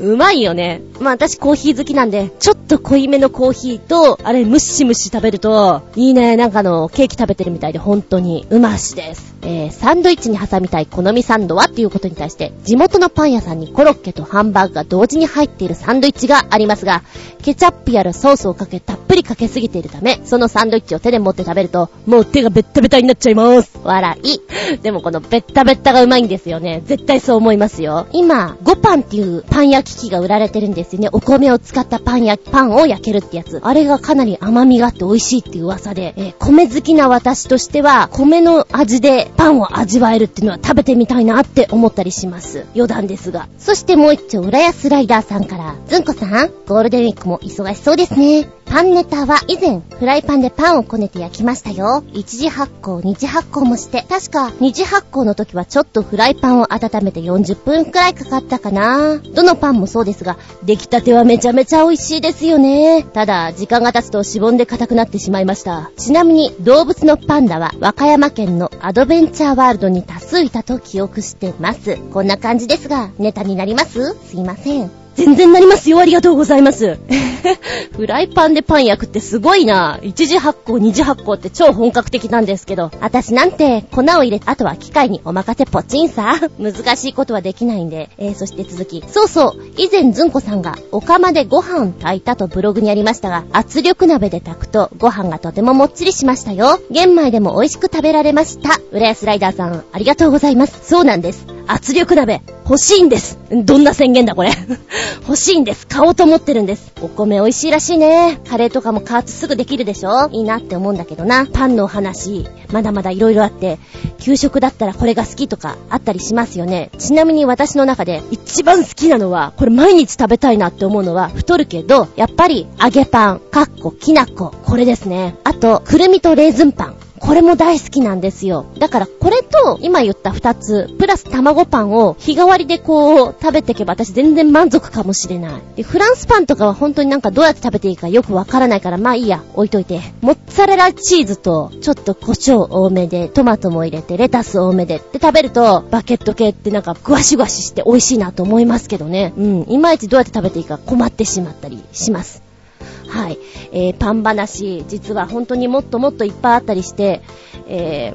[0.00, 0.82] うまいよね。
[1.00, 6.36] まあ私コーヒー好きなんで、ちょっと濃いめのコーヒーと、あれムシムシ食べると、いいね。
[6.36, 9.34] なんかの、ケーキ食べてるみたいで本当に、うましです。
[9.42, 17.02] えー、サンドイッチに挟みたい好みサンドはっていうことに対して、地元のパン屋さんにコロッケとハンバーグが同時に入っているサンドイッチがありますが、
[17.42, 23.78] ケチャップやらソースをかけたぷりかけすぎているため、そのサンドイッチを手で持って食べると、もう手がベッタベタになっちゃいます。
[23.84, 24.40] 笑い。
[24.82, 26.82] でもこのベッタベ方がうまいんですよね。
[26.86, 28.06] 絶対そう思いますよ。
[28.12, 31.08] 今、5パンっていうパン焼き器が売られてるんですよね。
[31.12, 33.60] お米を使ったパン焼き、パンを焼けるってやつ。
[33.62, 42.64] あれがかなり甘みがあって美味しいっていう噂で、え、米好きな私としては、米の味でパンを味わえるっていうのは食べてみたいなって思ったりします。
[42.74, 43.48] 余談ですが。
[43.58, 48.48] そしてもう一丁、浦安ライダーさんから、ずんこさん、ゴールデンウィークも忙しそうですね。
[48.64, 52.04] パンネタは以前フライパンでパンをこねて焼きましたよ。
[52.12, 59.18] 一次発酵、二次発酵もして、確か二次発酵の時はちょっとフライパンを温めて40分くらいかかったかな。
[59.18, 63.02] どのパンもそうですが、出来たてはめちゃめちゃ美味しいですよね。
[63.02, 65.90] ただ、時間が経つとしぼんで硬くなってしまいました。
[65.96, 71.96] ちなみに、動物のパンダは和歌山県のアドベンチャーワールドに多数いたと記憶してます。
[72.12, 74.14] こんな感じですが、ネタになります？
[74.28, 75.03] すいません。
[75.14, 75.98] 全然なりますよ。
[75.98, 76.98] ありがとうございます。
[77.96, 79.98] フライパンでパン焼くってすごいな。
[80.02, 86.40] 一次発酵、二次発酵って超本格的なんですけど、私なんて粉を入れて、あとは機械にお任せポチンさ。
[86.58, 89.04] 難しいことはできないんで、えー、そして続き。
[89.06, 96.80] そうそう、以前ずんこさんがお釜でご飯炊いたとブログにありましたが、圧力鍋で炊くとご飯がとてももっちりしましたよ。
[96.90, 98.80] 玄米でも美味しく食べられました。
[98.92, 100.80] 浦安ライダーさん、ありがとうございます。
[100.82, 101.46] そうなんです。
[101.66, 103.38] 圧力鍋、欲しいんです。
[103.50, 104.50] どんな宣言だこれ。
[105.26, 105.86] 欲しいんです。
[105.86, 106.92] 買おうと思ってるんです。
[107.02, 108.40] お米美味しいらしいね。
[108.48, 111.46] カレーとかも加圧すぐできるでしょいいなって思うんだけどな。
[111.46, 113.78] パンのお話、まだまだ色々あって、
[114.18, 116.90] 給食だったらこれが好きとかあったりしますよね。
[116.98, 125.36] ちなみに私の中で一番好きなのは、これ毎日食べたいなって思うのは、太るけど、やっぱり揚げパン、かっこきなこ、これですね。
[125.44, 127.03] あと、くるみとレーズンパン。
[127.24, 128.66] これも大好きなんですよ。
[128.78, 135.62] だからこれと今言った二つ、プラス卵パンを日替わりでこう食べていけば私全然満足かもしれない。
[135.76, 140.02] で、フランスパンとかは本当になんかどうやって食べていいかよくわからないからまあいいや、置いといて。
[140.20, 149.32] モッツァレラチーズとちょっと胡椒多めで、トマトも入れて、レタス多めでって食べると、バケット系ってなんかグワシグワシして美味しいなと思いますけどね。
[149.38, 152.43] うん、いまいちどうやって食べていいか困ってしまったりします。
[153.14, 153.38] はい。
[153.70, 157.22] えー、パン話、実は本当にもっともっといっぱいあったりして、
[157.68, 158.12] え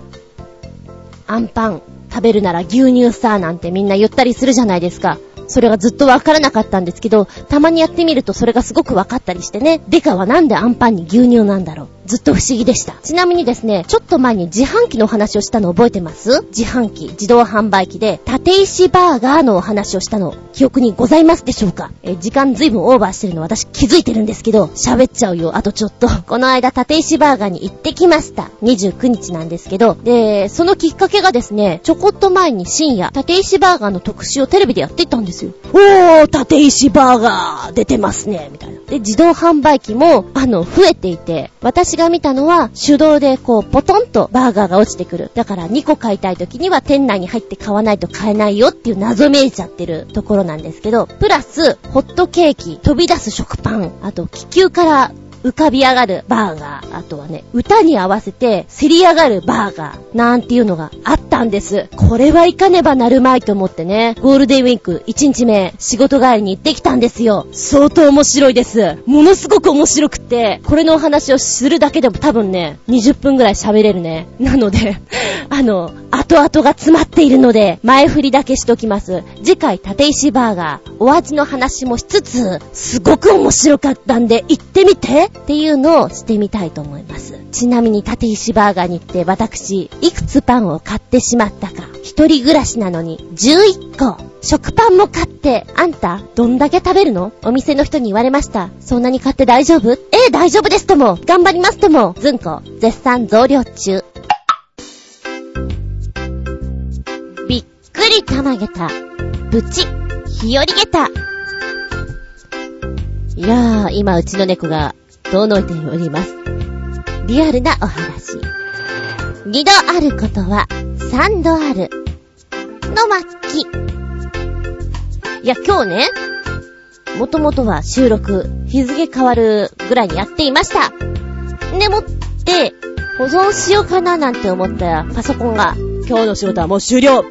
[1.26, 1.82] ー、アンパン
[2.12, 5.18] 食べるなら牛乳さ、なんてみんな言ったりするじゃないですか。
[5.48, 9.80] それがずっとわからなかったんですけど、たまにやってみるとそれがすごくわかったりしてね。
[9.88, 11.99] デカはなんでアンパンに牛乳なんだろう。
[12.10, 12.94] ずっと不思議でした。
[13.04, 16.42] ちなみにですね、ちょっと前に自販機のお話をしたの覚えてます？
[16.48, 21.92] 自販機、自動販売機で、縦石バーガーのお話をしたの、記憶にございますでしょうか？
[22.02, 26.10] え、時間ずいぶんオーバーしてるの私気づいてるんですけど、喋っちゃうよ、あとちょっと。
[26.28, 28.50] この間、縦石バーガーに行ってきました。
[28.64, 35.52] 29日なんですけど、で、そのきっかけがですね、ちょこっと前に深夜、縦石バーガーの特集をテレビでやっていたんですよ。
[35.74, 38.80] おー、縦石バーガー出てますね、みたいな。
[38.80, 45.32] で、自動販売機も、あの、増えていて、私が見たのは、手動でこう、ポトンとバーガーが落ちてくる。
[45.36, 55.12] だから2個買いたい時には店内に入って買わないと買えないよっていう謎めいちゃってるところなんですけど、プラス、ホットケーキ、飛び出す食パン、あと気球から
[55.44, 61.88] 浮かび上がるバーガー、あとはね、歌に合わせて競り上がるバーガー、なんていうのがあったんです。
[61.96, 67.48] これはいかねばなるまいと思ってね、ゴールデンウィーク1日目、仕事帰りに行ってきたんですよ。
[67.52, 68.98] 相当面白いです。
[69.06, 74.28] ものすごく面白くって、これのお話をするだけでも多分ね、20分ぐらい喋れるね。
[74.40, 74.98] なので、
[75.50, 79.24] あの、後々が詰まっているので、前振りだけしときます。
[79.44, 87.40] 次回、立石バーガー、お味の話もしつつ、すごく面白かったんで、行ってみてっていうのをしてみたいと思います。
[87.52, 91.88] ちなみに、立石バーガーに行って、私、いくつパンを買ってしまったか。
[92.04, 94.18] 一人暮らしなのに、11個。
[94.42, 97.32] 食パンも買って、あんた、どんだけ食べるの？
[97.44, 98.70] お店の人に言われました。
[98.80, 99.92] そんなに買って大丈夫？
[99.94, 101.18] ええ、大丈夫ですとも。
[101.26, 102.16] 頑張りますとも。
[102.18, 104.04] ずんこ、絶賛増量中。
[107.50, 108.90] びっくりたまげた、
[109.52, 109.86] ぶち、
[110.28, 111.08] 日和げた。
[113.36, 114.96] いやー、今うちの猫が、
[115.32, 116.36] どのいております？
[117.28, 118.40] リアルなお話。
[119.46, 120.68] 二度あることは、
[121.12, 121.90] 三度ある。
[122.96, 123.62] の巻。
[125.44, 126.08] いや、今日ね、
[127.20, 130.90] もともとは収録、日付変わるぐらいにやっていました。
[131.78, 132.04] でもっ
[132.44, 132.74] て、
[133.20, 135.76] 保存しようかななんて思ったら、パソコンが、
[136.08, 137.24] 今日の仕事はもう終了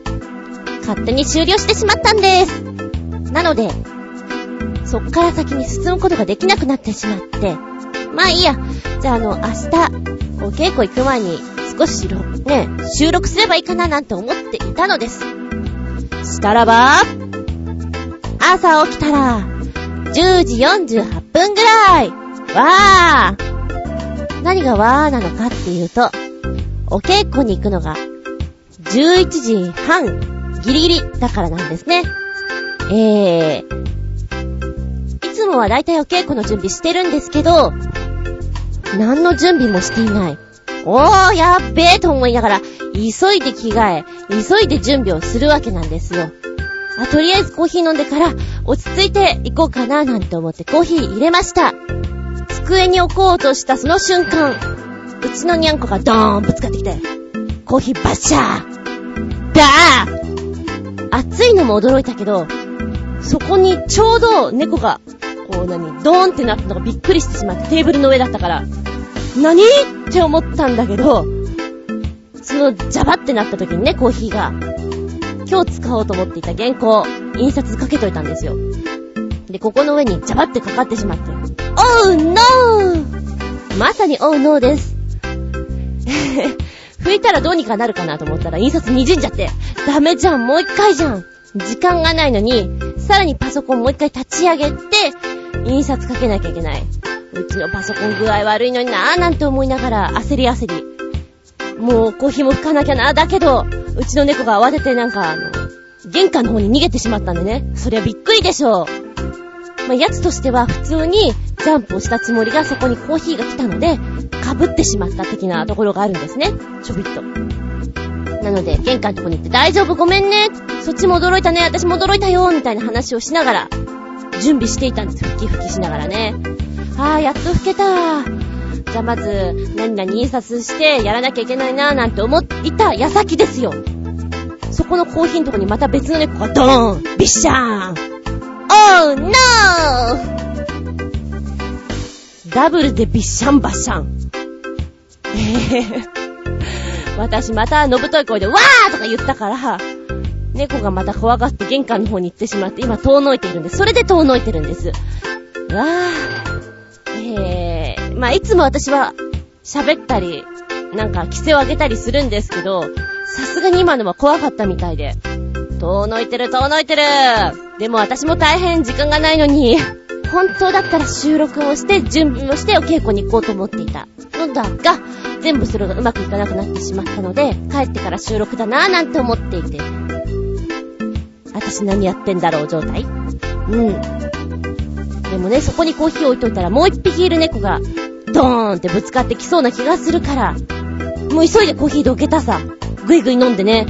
[0.86, 2.62] 勝手に終了してしまったんです。
[3.32, 3.70] なので、
[4.84, 7.56] そっから先に進むことができなくなってしまって、
[8.18, 8.56] まあいいや。
[9.00, 9.44] じゃああの、明日、
[10.44, 11.38] お稽古行く前に
[11.78, 15.20] 少しね、収録すればいいかななんて思っていたのです。
[16.24, 16.94] したらば、
[18.40, 22.08] 朝起きたら、10時48分ぐらい。
[22.56, 24.42] わー。
[24.42, 26.10] 何がわーなのかっていうと、
[26.88, 27.94] お稽古に行くのが
[28.82, 32.02] 11時半、ギリギリだからなんですね。
[32.90, 33.97] えー、
[35.48, 37.72] もはだいたいお稽古の準備してるんですけど、
[38.98, 40.38] 何の準備もしていない。
[40.84, 42.60] おー、やっべえと思いながら、
[42.94, 46.30] 急いで着替え、急いで準備をするわけなんですよ。
[46.98, 48.34] あ、とりあえずコーヒー飲んでから
[48.64, 51.74] 落ち着いて行こうかななんて思ってコーヒー入れました。
[52.64, 56.96] 机に置こうとしたその瞬間、うちのにゃんこがドーンぶつかってきて、
[57.64, 62.46] コーヒーバッシャーダー熱いのも驚いたけど、
[63.20, 65.00] そこにちょうど猫が、
[65.50, 68.64] こう何、ドーンってなったのがびっくりしてしまってテーブルの上だったから、
[69.40, 69.62] 何？
[70.08, 71.24] って思ったんだけど、
[72.42, 74.52] そのジャバってなった時にね、コーヒーが、
[75.48, 77.04] 今日使おうと思っていた原稿、
[77.36, 78.54] 印刷かけといたんですよ。
[79.46, 84.96] で、ここの上にジャバってかかってしまって、オーノーまさにオーノーです。
[87.00, 89.48] 拭いたらどうにかなるかなと思ったら印刷滲んじゃって、
[89.86, 91.24] ダメじゃん、もう一回じゃん。
[91.54, 92.68] 時間がないのに、
[92.98, 94.76] さらにパソコンもう一回立ち上げて、
[95.68, 96.82] 印刷かけなきゃいけない。
[97.32, 101.78] うちのパソコン具合悪いのになーなんて思いながら焦り焦り。
[101.78, 103.14] もうコーヒーも拭かなきゃなぁ。
[103.14, 103.66] だけど、
[103.96, 105.50] うちの猫が慌ててなんかあの、
[106.10, 107.64] 玄関の方に逃げてしまったんでね。
[107.74, 108.86] そりゃびっくりでしょう。
[109.88, 116.52] まあ、やつとしては普通にジャンプをしたつもりがそこにコーヒーが来たので、被ってしまった的なところがあるんですね。
[116.82, 117.22] ちょびっと。
[117.22, 120.48] なので、玄関のとこに行って大丈夫ごめんね。
[120.82, 121.62] そっちも驚いたね。
[121.62, 122.50] 私も驚いたよ。
[122.50, 123.68] みたいな話をしながら、
[124.40, 125.24] 準備していたんです。
[125.24, 126.34] ふきふきしながらね。
[126.96, 128.24] あー、やっと吹けた。
[128.24, 133.74] じゃあまず、何々印刷してやらなきゃいけないなーなんて思っていた矢先ですよ。
[134.70, 139.32] そこのコーヒーのとこにまた別の猫がドーンビッシャーン !Oh no!
[142.50, 144.30] ダブルでビッシャンバッシャン。
[145.24, 149.78] えー、 私またのぶとい声でわーとか言ったから、
[150.58, 153.78] 猫がまた怖がって玄関の方に行ってしまって今遠のいているんです。
[153.78, 154.88] それで遠のいてるんです。
[154.88, 157.40] わー。
[157.40, 159.14] えー、まあ、いつも私は
[159.62, 160.44] 喋ったり、
[160.94, 162.88] なんか規制を上げたりするんですけど、さ
[163.42, 165.14] すがに今のは怖かったみたいで。
[165.78, 167.02] 遠のいてる、遠のいてる
[167.78, 169.78] でも私も大変時間がないのに、
[170.32, 174.98] 本当だったら収録をして、準備をしてお稽古に行こうと思っていたのだが、
[175.40, 180.17] 全部それがうまくいかなくなってしまったので、帰ってから収録だなぁなんて思っていて。
[181.54, 183.02] 私何やってんだろう状態？
[183.02, 184.00] うん。
[185.22, 187.80] でもね、そこにコーヒー置いといたらもう一匹いる猫が、
[188.32, 190.52] ドーンってぶつかってきそうな気がするから、
[191.32, 192.60] もう急いでコーヒーどけたさ。
[193.06, 193.86] ぐいぐい飲んでね。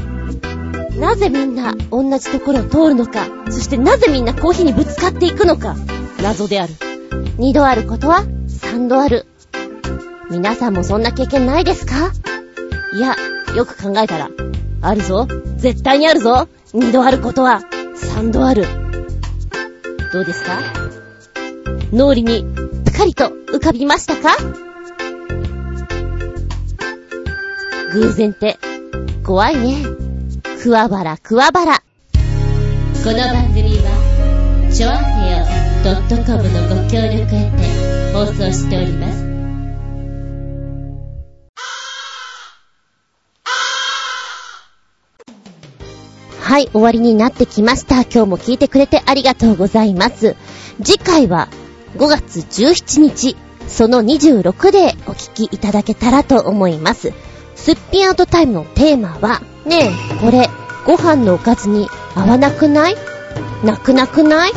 [0.97, 5.77] なぜみんな同じところを通るのか、そしてなぜみんなコーヒーにぶつかっていくのか、
[6.23, 6.75] 謎である。
[7.37, 9.27] 二度あることは三度ある。
[10.31, 12.13] 皆さんもそんな経験ないですか？
[12.95, 13.17] いや、
[13.57, 14.29] よく考えたら、
[14.83, 15.27] あるぞ。
[15.57, 16.49] 絶対にあるぞ。
[16.75, 17.63] 二度あることは
[17.95, 18.65] 三度ある。
[20.13, 20.61] どうですか？
[21.93, 22.45] 脳裏に
[22.85, 24.37] ぷかりと浮かびましたか？
[27.93, 28.59] 偶然って
[29.25, 29.85] 怖いね。
[30.63, 31.83] くわばらくわばら。
[33.05, 35.47] この番組は、ちょあへよ
[36.27, 39.28] .com のご協力へて放送しております。
[46.49, 48.05] はい、終わりになってきました。
[48.05, 50.35] 今日も聞いてくれてありがとうございます。
[50.83, 51.51] 次回は
[51.99, 53.37] 5月17日、
[53.69, 57.13] その26でお聞きいただけたらと思います。
[57.55, 60.49] すっぴんアウトタイムのテーマは、ねえ、これ、
[60.87, 62.97] ご飯のおかずに合わなくない？
[63.63, 64.53] なくなくない？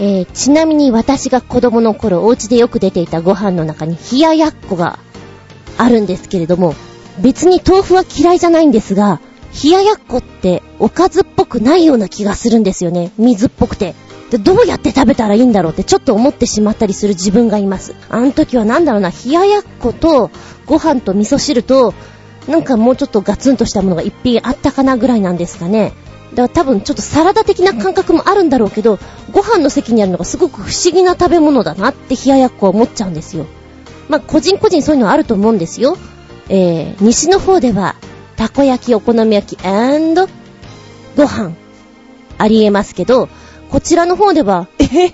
[0.00, 4.98] えー、ちなみに私が子供の頃お家でよく出ていたご飯の中に冷ややっこが
[5.76, 6.74] あるんですけれども、
[7.20, 9.20] 別に豆腐は嫌いじゃないんですが、
[9.62, 13.12] 冷ややっこっておかずっぽくないような気がするんですよね。
[13.18, 13.94] 水っぽくて。
[14.30, 17.94] で、どうやって食べたらいいんだろうってちょっと思ってしまったりする自分がいます。
[18.10, 20.30] あの時はなんだろうな、冷ややっこと
[20.66, 21.94] ご飯と味噌汁と、
[22.46, 25.92] なんかもうちょっとガツンとしたものが一品あったかなぐらいなんですかね。
[26.34, 28.98] だから多分ちょっとサラダ的な感覚もあるんだろうけど、
[29.32, 33.46] ご飯の席にあるのがすごく不思議な食べ物だなって冷ややっこは思っちゃうんですよ。
[34.08, 35.96] まあ、個人個人そういうのはあると思うんですよ。
[36.50, 37.96] えー、西の方では、
[38.38, 39.58] たこ焼き、お好み焼き、
[41.16, 41.56] ご飯、
[42.38, 43.28] ありえますけど、
[43.68, 45.12] こちらの方では、え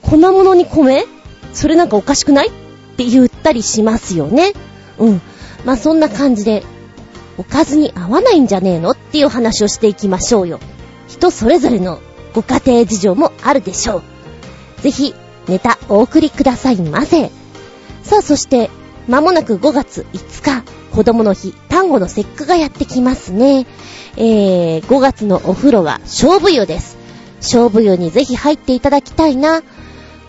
[0.00, 1.04] 粉物に米？
[1.52, 2.48] それなんかおかしくない？
[2.48, 2.50] っ
[2.96, 4.54] て言ったりしますよね。
[4.98, 5.20] うん。
[5.66, 6.64] まあ、そんな感じで、
[7.36, 8.92] おかずに合わないんじゃねえの？
[8.92, 10.60] っていう話をしていきましょうよ。
[11.08, 12.00] 人それぞれの
[12.34, 14.02] ご家庭事情もあるでしょう。
[14.80, 15.14] ぜひ、
[15.46, 17.30] ネタお送りくださいませ。
[18.02, 18.70] さあ、そして、
[19.08, 23.66] まもなく5月5日、子供の日、単語の節句がやってきますね。
[24.16, 26.98] えー、5月のお風呂は勝負湯です。
[27.40, 29.62] 勝負湯にぜひ入っていただきたいな。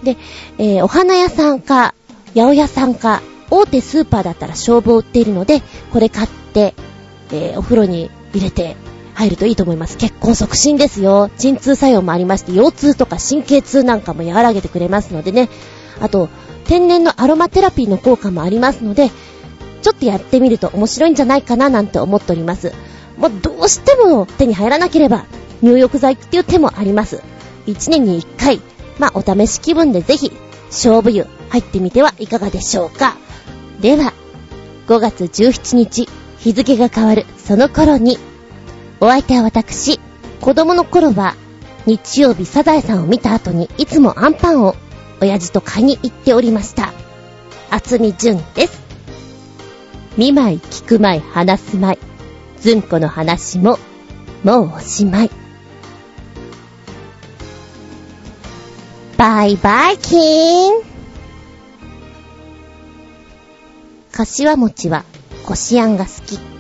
[0.04, 0.18] で、
[0.58, 1.94] えー、お花屋さんか、
[2.36, 6.74] 八百屋さんか、大手スーパーだったら勝負を売っているので、これ買って、
[7.32, 8.78] えー、お風呂に入れて
[9.14, 9.98] 入るといいと思います。
[9.98, 11.30] 結婚促進ですよ。
[11.38, 15.50] 鎮痛作用もありまして、腰痛とか神経痛なんかも和らげてくれますのでね。
[16.00, 16.30] あと、
[16.66, 19.12] 天然のアロマテラピーの効果もありますので、
[19.82, 22.74] ちょっとやってみると面白いんじゃないかななんて思っております。
[23.18, 25.26] もうどうしても手に入らなければ、
[25.62, 27.22] 入浴剤っていう手もあります。
[27.68, 28.62] 1年に1回、
[29.00, 30.32] まあお試し気分でぜひ、
[30.68, 33.18] 勝負湯入ってみてはいかがでしょうか。
[33.82, 34.14] では、
[34.88, 36.10] 5月17日、
[36.40, 38.18] 日付が変わるその頃に、
[39.00, 40.00] お相手は私、
[40.40, 41.36] 子供の頃は、
[41.86, 44.76] 日曜日サザエさんを見た後にいつもアンパンを
[45.20, 46.94] 親父と買いに行っておりました。
[47.70, 48.91] 厚み純です。
[50.22, 52.00] 見舞い聞く舞い話す舞い。
[52.60, 53.80] ずんこの話も、
[54.44, 55.32] もうおしまい。
[59.18, 60.84] バイバイキーン
[64.12, 65.06] 柏餅は
[65.44, 66.51] こしあんが好き。